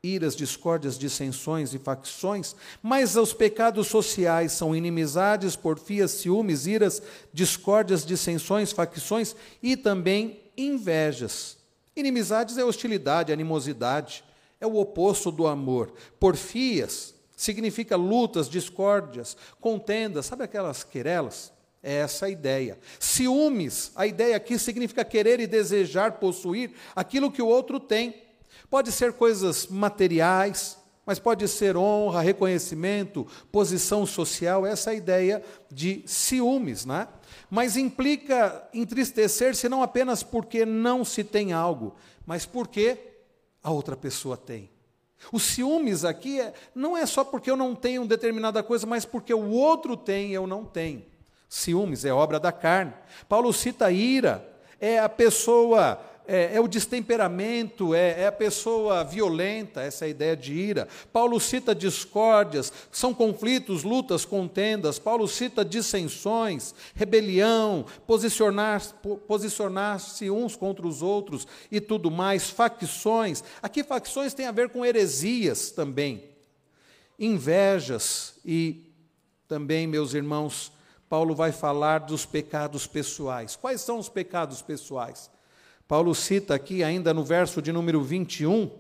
[0.03, 8.07] iras, discórdias, dissensões e facções, mas os pecados sociais são inimizades, porfias, ciúmes, iras, discórdias,
[8.07, 11.57] dissensões, facções e também invejas.
[11.97, 14.23] Inimizades é hostilidade, animosidade
[14.61, 15.93] é o oposto do amor.
[16.19, 21.53] Porfias significa lutas, discórdias, contendas, sabe aquelas querelas?
[21.83, 22.79] É essa a ideia.
[22.99, 28.23] Ciúmes, a ideia aqui significa querer e desejar possuir aquilo que o outro tem.
[28.69, 35.43] Pode ser coisas materiais, mas pode ser honra, reconhecimento, posição social, essa é a ideia
[35.71, 37.07] de ciúmes, né?
[37.49, 41.95] Mas implica entristecer-se não apenas porque não se tem algo,
[42.27, 42.99] mas porque
[43.67, 44.71] a outra pessoa tem.
[45.33, 49.35] O ciúmes aqui é, não é só porque eu não tenho determinada coisa, mas porque
[49.35, 51.05] o outro tem e eu não tenho.
[51.49, 52.95] Ciúmes é obra da carne.
[53.29, 54.49] Paulo cita ira,
[54.81, 60.11] é a pessoa é, é o destemperamento, é, é, a pessoa violenta, essa é a
[60.11, 60.89] ideia de ira.
[61.13, 64.99] Paulo cita discórdias, são conflitos, lutas, contendas.
[64.99, 68.95] Paulo cita dissensões, rebelião, posicionar-se
[69.27, 70.01] posicionar
[70.33, 73.43] uns contra os outros e tudo mais, facções.
[73.63, 76.25] Aqui, facções tem a ver com heresias também,
[77.19, 78.93] invejas e
[79.47, 80.73] também, meus irmãos,
[81.09, 83.55] Paulo vai falar dos pecados pessoais.
[83.55, 85.31] Quais são os pecados pessoais?
[85.89, 88.71] Paulo cita aqui, ainda no verso de número 21,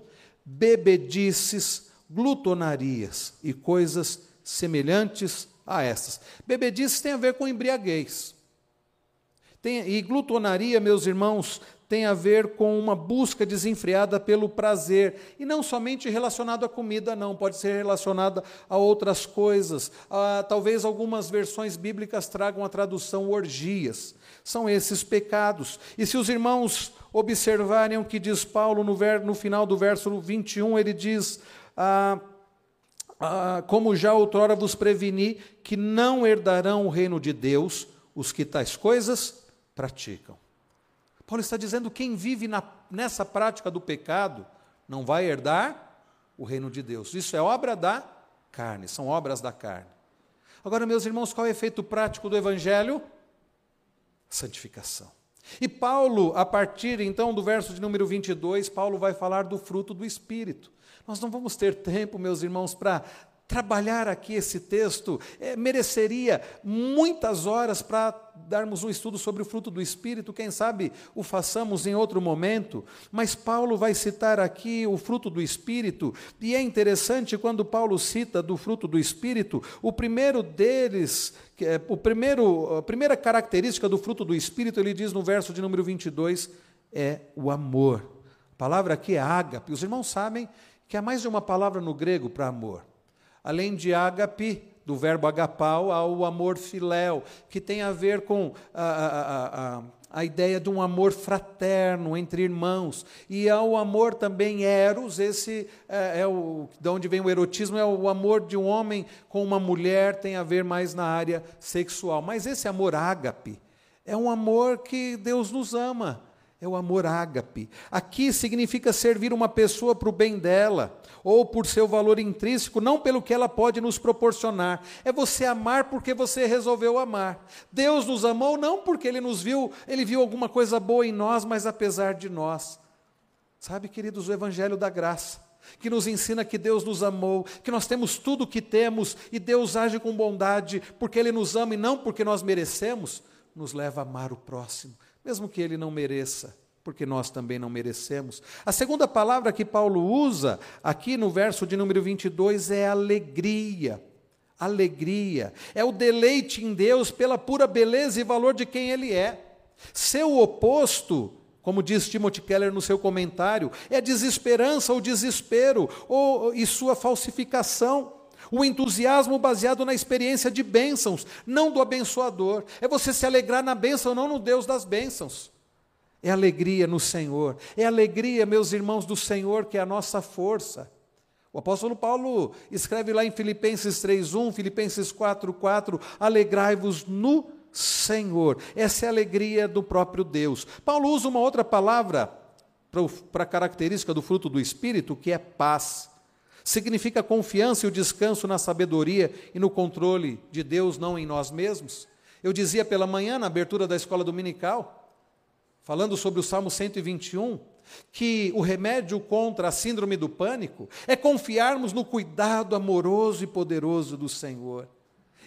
[0.44, 6.20] bebedices, glutonarias e coisas semelhantes a essas.
[6.46, 8.34] Bebedices tem a ver com embriaguez.
[9.60, 15.44] Tem, e glutonaria, meus irmãos, tem a ver com uma busca desenfreada pelo prazer, e
[15.44, 19.90] não somente relacionado à comida, não, pode ser relacionada a outras coisas.
[20.10, 24.14] Ah, talvez algumas versões bíblicas tragam a tradução orgias.
[24.42, 25.78] São esses pecados.
[25.96, 30.20] E se os irmãos observarem o que diz Paulo no, ver, no final do verso
[30.20, 31.40] 21, ele diz.
[31.76, 32.18] Ah,
[33.18, 38.44] ah, como já outrora vos preveni, que não herdarão o reino de Deus os que
[38.44, 39.42] tais coisas
[39.74, 40.36] praticam.
[41.26, 44.46] Paulo está dizendo: quem vive na, nessa prática do pecado
[44.88, 46.00] não vai herdar
[46.38, 47.14] o reino de Deus.
[47.14, 48.04] Isso é obra da
[48.52, 49.90] carne, são obras da carne.
[50.64, 53.02] Agora, meus irmãos, qual é o efeito prático do Evangelho?
[54.28, 55.10] Santificação.
[55.60, 59.94] E Paulo, a partir então do verso de número 22, Paulo vai falar do fruto
[59.94, 60.72] do Espírito.
[61.06, 63.04] Nós não vamos ter tempo, meus irmãos, para
[63.46, 68.14] trabalhar aqui esse texto é, mereceria muitas horas para
[68.48, 72.84] darmos um estudo sobre o fruto do Espírito, quem sabe o façamos em outro momento,
[73.10, 78.42] mas Paulo vai citar aqui o fruto do Espírito, e é interessante quando Paulo cita
[78.42, 84.24] do fruto do Espírito, o primeiro deles, é, o primeiro, a primeira característica do fruto
[84.24, 86.50] do Espírito, ele diz no verso de número 22,
[86.92, 88.02] é o amor.
[88.52, 90.48] A palavra aqui é ágape, os irmãos sabem
[90.88, 92.82] que há mais de uma palavra no grego para amor
[93.46, 98.52] além de ágape, do verbo agapau, há o amor filéu, que tem a ver com
[98.74, 103.06] a, a, a, a ideia de um amor fraterno entre irmãos.
[103.30, 107.78] E há o amor também eros, esse é, é, o de onde vem o erotismo,
[107.78, 111.44] é o amor de um homem com uma mulher, tem a ver mais na área
[111.60, 112.20] sexual.
[112.20, 113.60] Mas esse amor ágape
[114.04, 116.25] é um amor que Deus nos ama.
[116.66, 117.70] É o amor ágape.
[117.92, 122.98] Aqui significa servir uma pessoa para o bem dela, ou por seu valor intrínseco, não
[122.98, 124.82] pelo que ela pode nos proporcionar.
[125.04, 127.46] É você amar porque você resolveu amar.
[127.70, 131.44] Deus nos amou não porque ele nos viu, ele viu alguma coisa boa em nós,
[131.44, 132.80] mas apesar de nós.
[133.60, 135.46] Sabe, queridos, o evangelho da graça
[135.78, 139.38] que nos ensina que Deus nos amou, que nós temos tudo o que temos e
[139.38, 143.22] Deus age com bondade porque Ele nos ama e não porque nós merecemos,
[143.54, 144.96] nos leva a amar o próximo,
[145.26, 148.40] mesmo que ele não mereça, porque nós também não merecemos.
[148.64, 154.00] A segunda palavra que Paulo usa aqui no verso de número 22 é alegria.
[154.56, 159.56] Alegria é o deleite em Deus pela pura beleza e valor de quem ele é.
[159.92, 166.64] Seu oposto, como diz Timothy Keller no seu comentário, é desesperança ou desespero ou, e
[166.64, 168.12] sua falsificação.
[168.50, 172.64] O entusiasmo baseado na experiência de bênçãos, não do abençoador.
[172.80, 175.50] É você se alegrar na bênção, não no Deus das bênçãos.
[176.22, 177.56] É alegria no Senhor.
[177.76, 180.90] É alegria, meus irmãos, do Senhor que é a nossa força.
[181.52, 188.58] O apóstolo Paulo escreve lá em Filipenses 3:1, Filipenses 4:4, alegrai-vos no Senhor.
[188.74, 190.66] Essa é a alegria do próprio Deus.
[190.84, 192.30] Paulo usa uma outra palavra
[193.32, 196.10] para a característica do fruto do espírito, que é paz
[196.66, 201.52] significa confiança e o descanso na sabedoria e no controle de Deus, não em nós
[201.52, 202.08] mesmos.
[202.42, 205.08] Eu dizia pela manhã, na abertura da escola dominical,
[205.84, 207.60] falando sobre o Salmo 121,
[208.10, 214.16] que o remédio contra a síndrome do pânico é confiarmos no cuidado amoroso e poderoso
[214.16, 214.88] do Senhor.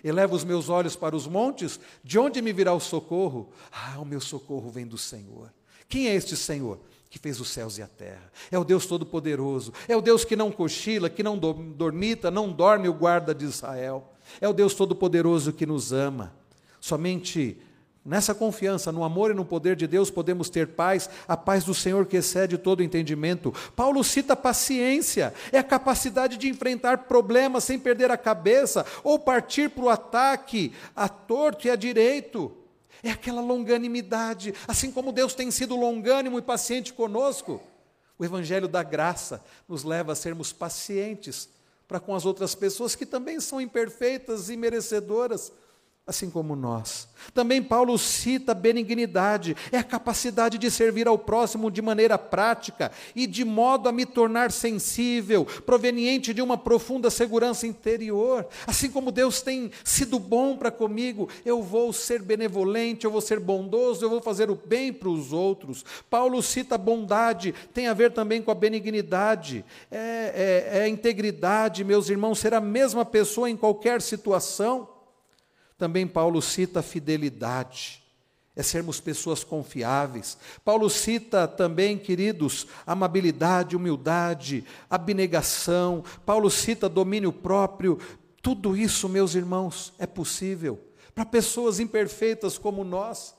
[0.02, 3.50] Eleva os meus olhos para os montes, de onde me virá o socorro?
[3.70, 5.54] Ah, o meu socorro vem do Senhor.
[5.90, 6.80] Quem é este Senhor?
[7.10, 8.32] Que fez os céus e a terra.
[8.52, 9.74] É o Deus Todo-Poderoso.
[9.88, 14.14] É o Deus que não cochila, que não dormita, não dorme o guarda de Israel.
[14.40, 16.34] É o Deus Todo-Poderoso que nos ama.
[16.80, 17.60] Somente
[18.06, 21.74] nessa confiança, no amor e no poder de Deus, podemos ter paz, a paz do
[21.74, 23.54] Senhor que excede todo entendimento.
[23.76, 29.70] Paulo cita paciência, é a capacidade de enfrentar problemas sem perder a cabeça ou partir
[29.70, 32.59] para o ataque a torto e a direito.
[33.02, 37.62] É aquela longanimidade, assim como Deus tem sido longânimo e paciente conosco.
[38.18, 41.50] O Evangelho da graça nos leva a sermos pacientes
[41.88, 45.52] para com as outras pessoas que também são imperfeitas e merecedoras,
[46.10, 47.08] assim como nós.
[47.36, 53.28] Também Paulo cita benignidade, é a capacidade de servir ao próximo de maneira prática e
[53.28, 58.48] de modo a me tornar sensível, proveniente de uma profunda segurança interior.
[58.66, 63.40] Assim como Deus tem sido bom para comigo, eu vou ser benevolente, eu vou ser
[63.40, 65.86] bondoso, eu vou fazer o bem para os outros.
[66.10, 71.84] Paulo cita bondade, tem a ver também com a benignidade, é, é, é a integridade,
[71.84, 74.99] meus irmãos, ser a mesma pessoa em qualquer situação.
[75.80, 78.04] Também Paulo cita a fidelidade,
[78.54, 80.38] é sermos pessoas confiáveis.
[80.66, 86.04] Paulo cita também, queridos, amabilidade, humildade, abnegação.
[86.26, 87.98] Paulo cita domínio próprio.
[88.42, 90.84] Tudo isso, meus irmãos, é possível
[91.16, 93.34] para pessoas imperfeitas como nós.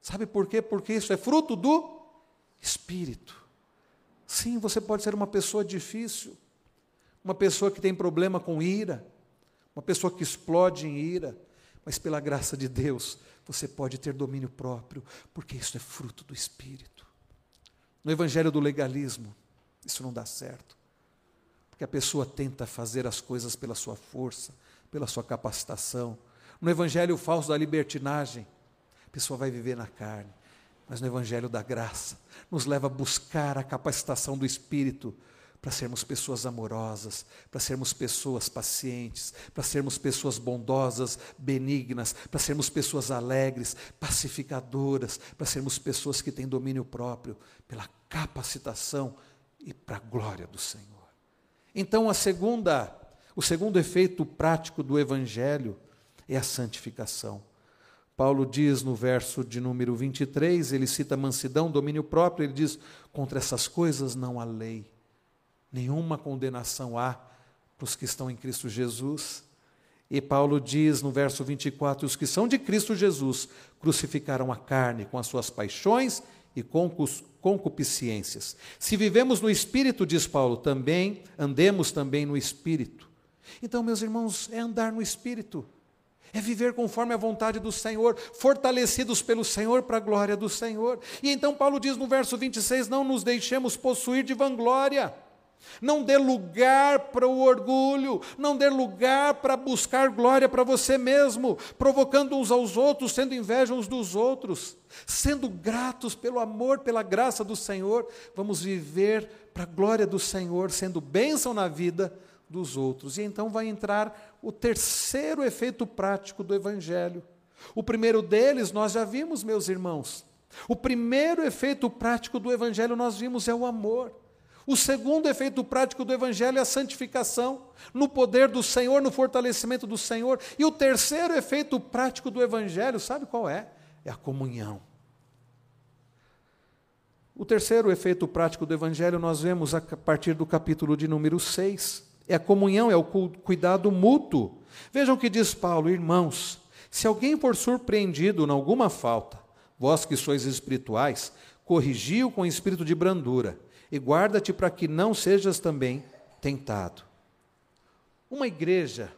[0.00, 0.62] Sabe por quê?
[0.62, 2.00] Porque isso é fruto do
[2.58, 3.44] Espírito.
[4.26, 6.34] Sim, você pode ser uma pessoa difícil,
[7.22, 9.06] uma pessoa que tem problema com ira,
[9.74, 11.36] uma pessoa que explode em ira,
[11.86, 13.16] mas pela graça de Deus,
[13.46, 17.06] você pode ter domínio próprio, porque isso é fruto do Espírito.
[18.02, 19.32] No evangelho do legalismo,
[19.84, 20.76] isso não dá certo.
[21.70, 24.52] Porque a pessoa tenta fazer as coisas pela sua força,
[24.90, 26.18] pela sua capacitação.
[26.60, 28.44] No evangelho falso da libertinagem,
[29.06, 30.32] a pessoa vai viver na carne.
[30.88, 32.18] Mas no evangelho da graça,
[32.50, 35.14] nos leva a buscar a capacitação do Espírito
[35.66, 42.70] para sermos pessoas amorosas, para sermos pessoas pacientes, para sermos pessoas bondosas, benignas, para sermos
[42.70, 47.36] pessoas alegres, pacificadoras, para sermos pessoas que têm domínio próprio,
[47.66, 49.16] pela capacitação
[49.58, 51.08] e para a glória do Senhor.
[51.74, 52.96] Então, a segunda,
[53.34, 55.76] o segundo efeito prático do evangelho
[56.28, 57.42] é a santificação.
[58.16, 62.78] Paulo diz no verso de número 23, ele cita mansidão, domínio próprio, ele diz:
[63.12, 64.94] contra essas coisas não há lei
[65.72, 67.14] nenhuma condenação há
[67.76, 69.44] para os que estão em Cristo Jesus.
[70.10, 73.48] E Paulo diz no verso 24: os que são de Cristo Jesus
[73.80, 76.22] crucificaram a carne com as suas paixões
[76.54, 78.56] e concupiscências.
[78.78, 83.08] Se vivemos no Espírito, diz Paulo, também andemos também no Espírito.
[83.62, 85.64] Então, meus irmãos, é andar no Espírito,
[86.32, 90.98] é viver conforme a vontade do Senhor, fortalecidos pelo Senhor para a glória do Senhor.
[91.22, 95.14] E então Paulo diz no verso 26: Não nos deixemos possuir de vanglória.
[95.80, 101.56] Não dê lugar para o orgulho, não dê lugar para buscar glória para você mesmo,
[101.76, 104.76] provocando uns aos outros, tendo inveja uns dos outros,
[105.06, 110.70] sendo gratos pelo amor, pela graça do Senhor, vamos viver para a glória do Senhor,
[110.70, 112.16] sendo bênção na vida
[112.48, 113.18] dos outros.
[113.18, 117.22] E então vai entrar o terceiro efeito prático do Evangelho.
[117.74, 120.24] O primeiro deles nós já vimos, meus irmãos.
[120.68, 124.12] O primeiro efeito prático do Evangelho nós vimos é o amor.
[124.66, 129.86] O segundo efeito prático do Evangelho é a santificação, no poder do Senhor, no fortalecimento
[129.86, 130.40] do Senhor.
[130.58, 133.68] E o terceiro efeito prático do Evangelho, sabe qual é?
[134.04, 134.80] É a comunhão.
[137.32, 142.02] O terceiro efeito prático do Evangelho nós vemos a partir do capítulo de número 6.
[142.26, 144.58] É a comunhão, é o cuidado mútuo.
[144.90, 146.58] Vejam o que diz Paulo, irmãos:
[146.90, 149.38] se alguém for surpreendido em alguma falta,
[149.78, 151.30] vós que sois espirituais,
[151.64, 156.04] corrigiu com espírito de brandura e guarda-te para que não sejas também
[156.40, 157.02] tentado.
[158.30, 159.12] Uma igreja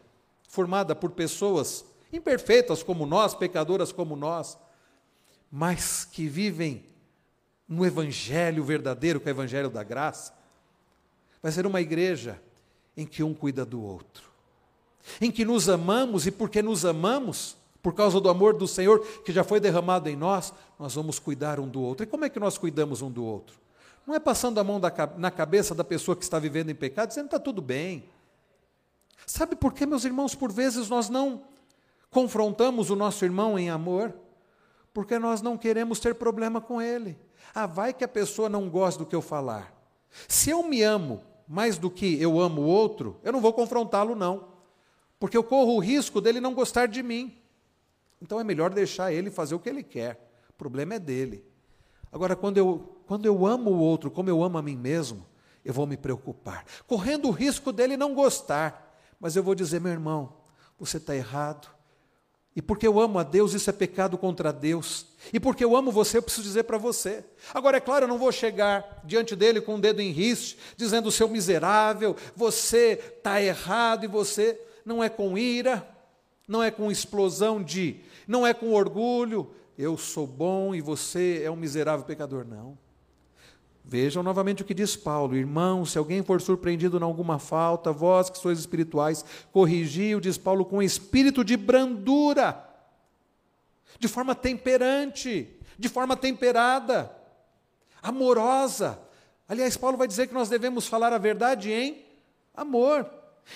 [0.49, 4.59] formada por pessoas imperfeitas como nós, pecadoras como nós,
[5.51, 6.85] mas que vivem
[7.69, 10.33] no evangelho verdadeiro, que é o evangelho da graça,
[11.43, 12.41] vai ser uma igreja
[12.97, 14.25] em que um cuida do outro,
[15.21, 19.33] em que nos amamos e porque nos amamos, por causa do amor do Senhor que
[19.33, 22.05] já foi derramado em nós, nós vamos cuidar um do outro.
[22.05, 23.57] E como é que nós cuidamos um do outro?
[24.09, 27.11] Não é passando a mão da, na cabeça da pessoa que está vivendo em pecado,
[27.11, 28.09] dizendo está tudo bem.
[29.27, 31.43] Sabe por que, meus irmãos, por vezes nós não
[32.09, 34.15] confrontamos o nosso irmão em amor?
[34.95, 37.19] Porque nós não queremos ter problema com ele.
[37.55, 39.75] Ah, vai que a pessoa não gosta do que eu falar.
[40.27, 44.15] Se eu me amo mais do que eu amo o outro, eu não vou confrontá-lo,
[44.15, 44.49] não.
[45.21, 47.37] Porque eu corro o risco dele não gostar de mim.
[48.23, 50.33] Então é melhor deixar ele fazer o que ele quer.
[50.49, 51.45] O problema é dele.
[52.11, 55.27] Agora, quando eu quando eu amo o outro como eu amo a mim mesmo,
[55.65, 59.91] eu vou me preocupar, correndo o risco dele não gostar, mas eu vou dizer, meu
[59.91, 60.35] irmão,
[60.79, 61.69] você está errado.
[62.55, 65.07] E porque eu amo a Deus, isso é pecado contra Deus.
[65.33, 67.25] E porque eu amo você, eu preciso dizer para você.
[67.55, 70.59] Agora, é claro, eu não vou chegar diante dele com o um dedo em riste,
[70.77, 75.89] dizendo, seu miserável, você está errado e você não é com ira,
[76.47, 81.51] não é com explosão de, não é com orgulho, eu sou bom e você é
[81.51, 82.45] um miserável pecador.
[82.45, 82.77] Não.
[83.91, 88.29] Vejam novamente o que diz Paulo: Irmão, se alguém for surpreendido em alguma falta, vós
[88.29, 92.63] que sois espirituais, corrigiu, diz Paulo, com espírito de brandura,
[93.99, 97.11] de forma temperante, de forma temperada,
[98.03, 99.01] amorosa.
[99.49, 102.05] Aliás, Paulo vai dizer que nós devemos falar a verdade em
[102.55, 103.09] amor.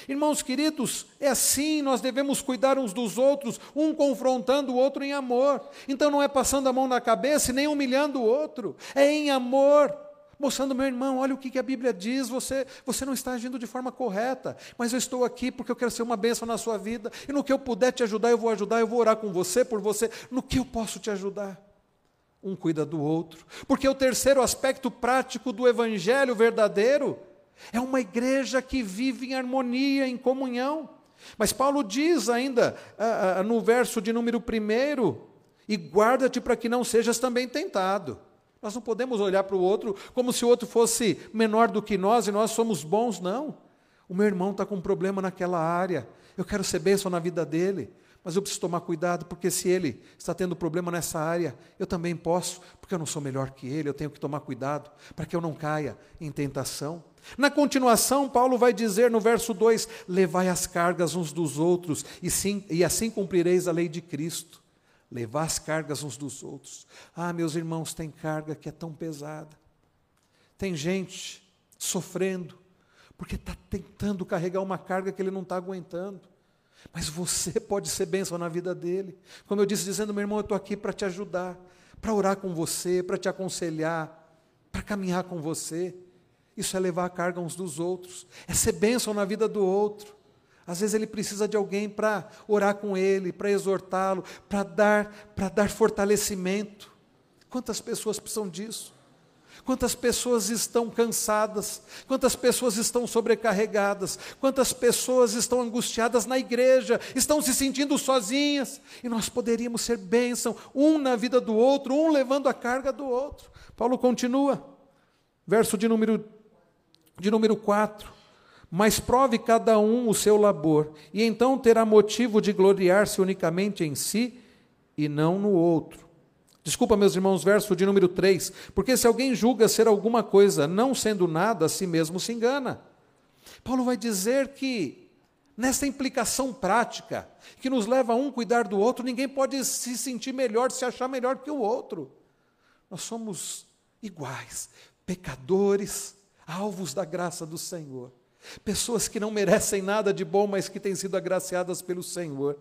[0.09, 5.13] Irmãos queridos, é assim, nós devemos cuidar uns dos outros, um confrontando o outro em
[5.13, 5.61] amor.
[5.87, 9.31] Então não é passando a mão na cabeça e nem humilhando o outro, é em
[9.31, 9.95] amor
[10.43, 13.67] mostrando, meu irmão, olha o que a Bíblia diz, você, você não está agindo de
[13.67, 17.13] forma correta, mas eu estou aqui porque eu quero ser uma bênção na sua vida,
[17.29, 19.65] e no que eu puder te ajudar, eu vou ajudar, eu vou orar com você,
[19.65, 21.61] por você, no que eu posso te ajudar.
[22.43, 27.17] Um cuida do outro, porque o terceiro aspecto prático do Evangelho verdadeiro
[27.73, 30.91] é uma igreja que vive em harmonia, em comunhão.
[31.39, 35.29] Mas Paulo diz ainda ah, ah, no verso de número primeiro:
[35.69, 38.19] e guarda-te para que não sejas também tentado.
[38.63, 41.99] Nós não podemos olhar para o outro como se o outro fosse menor do que
[41.99, 43.59] nós e nós somos bons, não.
[44.09, 47.45] O meu irmão está com um problema naquela área, eu quero ser bênção na vida
[47.45, 47.91] dele,
[48.23, 52.15] mas eu preciso tomar cuidado, porque se ele está tendo problema nessa área, eu também
[52.15, 55.35] posso, porque eu não sou melhor que ele, eu tenho que tomar cuidado para que
[55.35, 57.03] eu não caia em tentação.
[57.37, 62.31] Na continuação, Paulo vai dizer no verso 2: Levai as cargas uns dos outros, e,
[62.31, 64.62] sim, e assim cumprireis a lei de Cristo
[65.13, 66.87] levar as cargas uns dos outros.
[67.15, 69.57] Ah, meus irmãos, tem carga que é tão pesada.
[70.57, 71.47] Tem gente
[71.79, 72.59] sofrendo,
[73.17, 76.21] porque está tentando carregar uma carga que ele não está aguentando.
[76.93, 79.19] Mas você pode ser bênção na vida dele.
[79.47, 81.59] Como eu disse, dizendo, meu irmão, eu estou aqui para te ajudar,
[82.01, 84.19] para orar com você, para te aconselhar,
[84.71, 85.95] para caminhar com você.
[86.57, 90.22] Isso é levar a carga uns dos outros, é ser bênção na vida do outro.
[90.67, 95.49] Às vezes ele precisa de alguém para orar com ele, para exortá-lo, para dar, para
[95.49, 96.93] dar fortalecimento.
[97.51, 98.95] Quantas pessoas precisam disso?
[99.65, 101.83] Quantas pessoas estão cansadas?
[102.09, 104.19] Quantas pessoas estão sobrecarregadas?
[104.41, 107.01] Quantas pessoas estão angustiadas na igreja?
[107.15, 108.81] Estão se sentindo sozinhas?
[109.05, 113.07] E nós poderíamos ser bênção, um na vida do outro, um levando a carga do
[113.07, 113.51] outro.
[113.77, 114.67] Paulo continua,
[115.47, 116.25] verso de número,
[117.21, 118.22] de número 4.
[118.75, 123.95] Mas prove cada um o seu labor, e então terá motivo de gloriar-se unicamente em
[123.95, 124.41] si
[124.97, 126.09] e não no outro.
[126.65, 128.51] Desculpa, meus irmãos, verso de número 3.
[128.75, 132.81] Porque se alguém julga ser alguma coisa, não sendo nada, a si mesmo se engana.
[133.63, 135.07] Paulo vai dizer que,
[135.55, 137.29] nessa implicação prática,
[137.61, 141.09] que nos leva a um cuidar do outro, ninguém pode se sentir melhor, se achar
[141.09, 142.11] melhor que o outro.
[142.91, 143.67] Nós somos
[144.03, 144.71] iguais,
[145.05, 146.17] pecadores,
[146.47, 148.11] alvos da graça do Senhor.
[148.65, 152.59] Pessoas que não merecem nada de bom, mas que têm sido agraciadas pelo Senhor.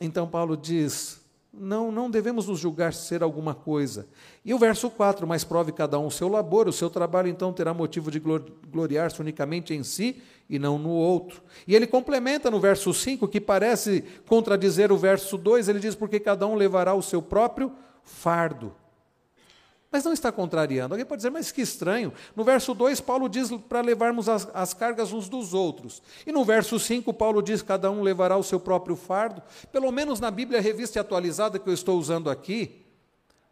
[0.00, 1.20] Então Paulo diz:
[1.52, 4.06] não, não devemos nos julgar ser alguma coisa.
[4.44, 7.52] E o verso 4, mas prove cada um o seu labor, o seu trabalho então
[7.52, 11.42] terá motivo de gloriar-se unicamente em si e não no outro.
[11.66, 16.18] E ele complementa no verso 5, que parece contradizer o verso 2, ele diz: porque
[16.18, 18.74] cada um levará o seu próprio fardo
[19.92, 20.94] mas não está contrariando.
[20.94, 22.14] Alguém pode dizer, mas que estranho.
[22.34, 26.02] No verso 2, Paulo diz para levarmos as, as, cargas uns dos outros.
[26.26, 29.42] E no verso 5, Paulo diz cada um levará o seu próprio fardo.
[29.70, 32.86] Pelo menos na Bíblia revista e atualizada que eu estou usando aqui,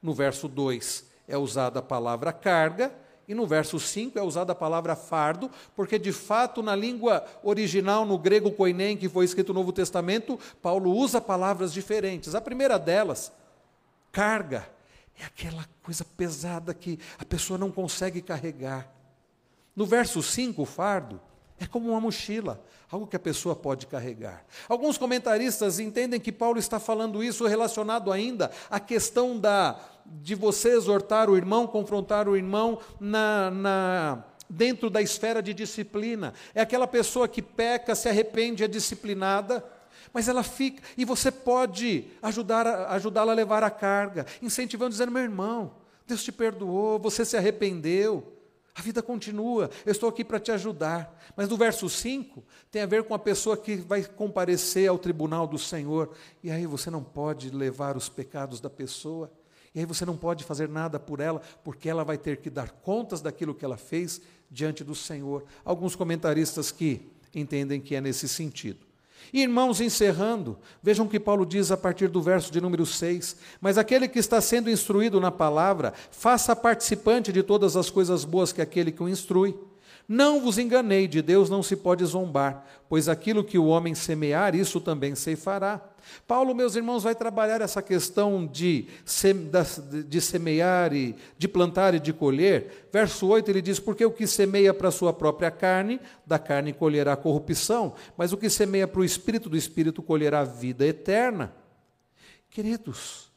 [0.02, 2.92] no verso 2 é usada a palavra carga,
[3.28, 8.04] e no verso 5 é usada a palavra fardo, porque de fato na língua original,
[8.04, 12.34] no grego koinem, que foi escrito no Novo Testamento, Paulo usa palavras diferentes.
[12.34, 13.30] A primeira delas,
[14.10, 14.66] carga
[15.20, 18.90] é aquela coisa pesada que a pessoa não consegue carregar.
[19.76, 21.20] No verso 5, o fardo
[21.58, 24.44] é como uma mochila, algo que a pessoa pode carregar.
[24.66, 30.70] Alguns comentaristas entendem que Paulo está falando isso relacionado ainda à questão da, de você
[30.70, 36.32] exortar o irmão, confrontar o irmão na, na dentro da esfera de disciplina.
[36.54, 39.62] É aquela pessoa que peca, se arrepende, é disciplinada
[40.12, 45.22] mas ela fica, e você pode ajudar ajudá-la a levar a carga, incentivando, dizendo: meu
[45.22, 45.74] irmão,
[46.06, 48.36] Deus te perdoou, você se arrependeu,
[48.74, 51.18] a vida continua, eu estou aqui para te ajudar.
[51.36, 55.46] Mas no verso 5 tem a ver com a pessoa que vai comparecer ao tribunal
[55.46, 56.10] do Senhor,
[56.42, 59.30] e aí você não pode levar os pecados da pessoa,
[59.74, 62.70] e aí você não pode fazer nada por ela, porque ela vai ter que dar
[62.70, 64.20] contas daquilo que ela fez
[64.50, 65.44] diante do Senhor.
[65.64, 68.89] Alguns comentaristas que entendem que é nesse sentido.
[69.32, 73.36] Irmãos, encerrando, vejam o que Paulo diz a partir do verso de número 6.
[73.60, 78.52] Mas aquele que está sendo instruído na palavra, faça participante de todas as coisas boas
[78.52, 79.56] que aquele que o instrui.
[80.12, 84.56] Não vos enganei, de Deus não se pode zombar, pois aquilo que o homem semear,
[84.56, 85.80] isso também ceifará.
[86.26, 88.88] Paulo, meus irmãos, vai trabalhar essa questão de,
[90.08, 92.88] de semear e de plantar e de colher.
[92.92, 96.72] Verso 8 ele diz: Porque o que semeia para a sua própria carne, da carne
[96.72, 101.54] colherá corrupção, mas o que semeia para o espírito, do espírito colherá vida eterna.
[102.50, 103.30] Queridos,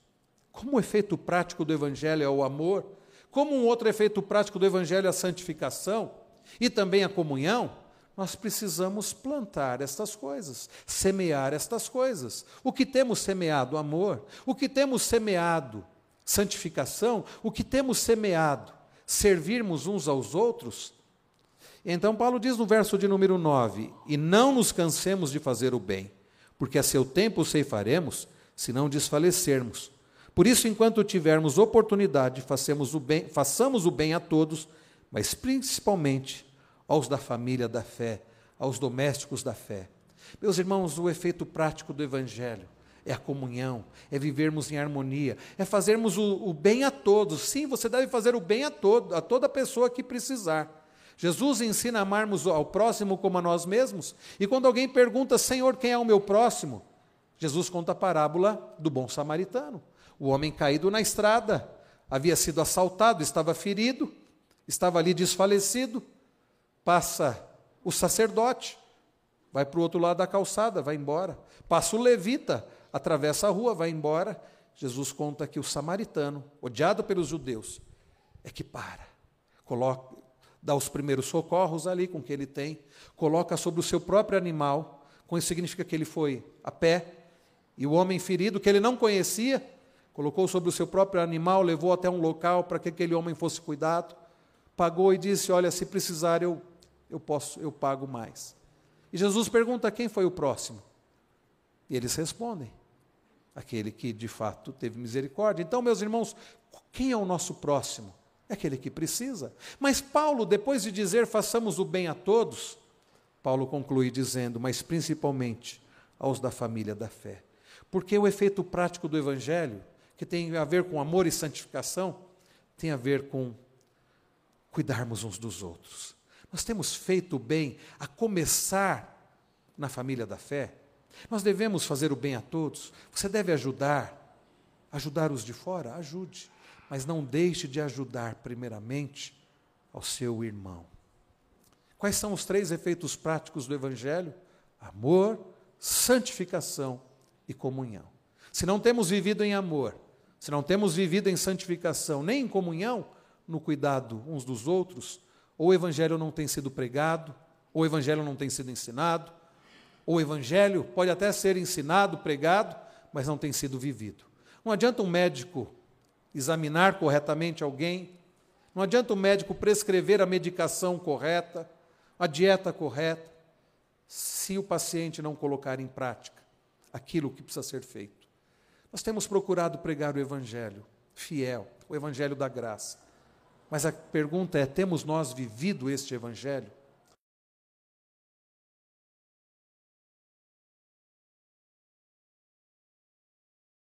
[0.51, 2.83] como efeito prático do evangelho é o amor,
[3.29, 6.22] como um outro efeito prático do evangelho é a santificação
[6.59, 7.71] e também a comunhão,
[8.15, 12.45] nós precisamos plantar estas coisas, semear estas coisas.
[12.63, 13.75] O que temos semeado?
[13.75, 14.23] Amor.
[14.45, 15.83] O que temos semeado?
[16.23, 17.25] Santificação.
[17.41, 18.71] O que temos semeado?
[19.05, 20.93] Servirmos uns aos outros?
[21.85, 25.79] Então, Paulo diz no verso de número 9: E não nos cansemos de fazer o
[25.79, 26.11] bem,
[26.57, 29.91] porque a seu tempo ceifaremos, se não desfalecermos.
[30.35, 34.67] Por isso, enquanto tivermos oportunidade, façamos o bem, façamos o bem a todos,
[35.13, 36.43] mas principalmente
[36.87, 38.23] aos da família da fé,
[38.57, 39.87] aos domésticos da fé.
[40.41, 42.67] Meus irmãos, o efeito prático do Evangelho
[43.05, 47.41] é a comunhão, é vivermos em harmonia, é fazermos o, o, bem a todos.
[47.41, 50.83] Sim, você deve fazer o bem a, todo, a toda pessoa que precisar.
[51.15, 54.15] Jesus ensina a amarmos ao próximo como a nós mesmos.
[54.39, 56.81] E quando alguém pergunta, Senhor, quem é o meu próximo?
[57.37, 59.79] Jesus conta a parábola do bom samaritano.
[60.17, 61.69] O homem caído na estrada,
[62.09, 64.11] havia sido assaltado, estava ferido,
[64.67, 66.03] estava ali desfalecido
[66.83, 67.49] passa
[67.83, 68.77] o sacerdote,
[69.51, 71.37] vai para o outro lado da calçada, vai embora.
[71.67, 74.41] Passa o levita, atravessa a rua, vai embora.
[74.75, 77.81] Jesus conta que o samaritano, odiado pelos judeus,
[78.43, 79.07] é que para,
[79.63, 80.15] coloca,
[80.61, 82.79] dá os primeiros socorros ali com que ele tem,
[83.15, 87.05] coloca sobre o seu próprio animal, com isso significa que ele foi a pé,
[87.77, 89.63] e o homem ferido, que ele não conhecia,
[90.11, 93.61] colocou sobre o seu próprio animal, levou até um local para que aquele homem fosse
[93.61, 94.15] cuidado,
[94.75, 96.61] pagou e disse: Olha, se precisar, eu
[97.13, 98.55] eu posso, eu pago mais.
[99.11, 100.81] E Jesus pergunta quem foi o próximo.
[101.87, 102.73] E eles respondem:
[103.53, 105.61] aquele que de fato teve misericórdia.
[105.61, 106.35] Então, meus irmãos,
[106.91, 108.11] quem é o nosso próximo?
[108.49, 109.53] É aquele que precisa.
[109.79, 112.79] Mas Paulo, depois de dizer façamos o bem a todos,
[113.43, 115.79] Paulo conclui dizendo, mas principalmente
[116.17, 117.43] aos da família da fé.
[117.91, 119.83] Porque o efeito prático do evangelho,
[120.17, 122.17] que tem a ver com amor e santificação,
[122.75, 123.53] tem a ver com
[124.73, 126.15] cuidarmos uns dos outros
[126.51, 129.09] Nós temos feito o bem a começar
[129.77, 130.73] na família da fé?
[131.29, 132.91] Nós devemos fazer o bem a todos.
[133.11, 134.19] Você deve ajudar.
[134.91, 135.95] Ajudar os de fora?
[135.95, 136.51] Ajude.
[136.89, 139.35] Mas não deixe de ajudar, primeiramente,
[139.91, 140.85] ao seu irmão.
[141.97, 144.33] Quais são os três efeitos práticos do Evangelho?
[144.79, 145.39] Amor,
[145.79, 147.01] santificação
[147.47, 148.05] e comunhão.
[148.51, 149.95] Se não temos vivido em amor,
[150.39, 153.07] se não temos vivido em santificação, nem em comunhão,
[153.47, 155.19] no cuidado uns dos outros,
[155.57, 157.33] ou o Evangelho não tem sido pregado,
[157.73, 159.31] ou o Evangelho não tem sido ensinado,
[160.05, 162.75] ou o Evangelho pode até ser ensinado, pregado,
[163.11, 164.25] mas não tem sido vivido.
[164.63, 165.67] Não adianta um médico
[166.33, 168.17] examinar corretamente alguém,
[168.73, 171.69] não adianta o médico prescrever a medicação correta,
[172.17, 173.31] a dieta correta,
[174.07, 176.41] se o paciente não colocar em prática
[176.91, 178.27] aquilo que precisa ser feito.
[178.91, 180.85] Nós temos procurado pregar o Evangelho
[181.15, 182.97] fiel, o Evangelho da graça.
[183.73, 186.71] Mas a pergunta é: temos nós vivido este Evangelho?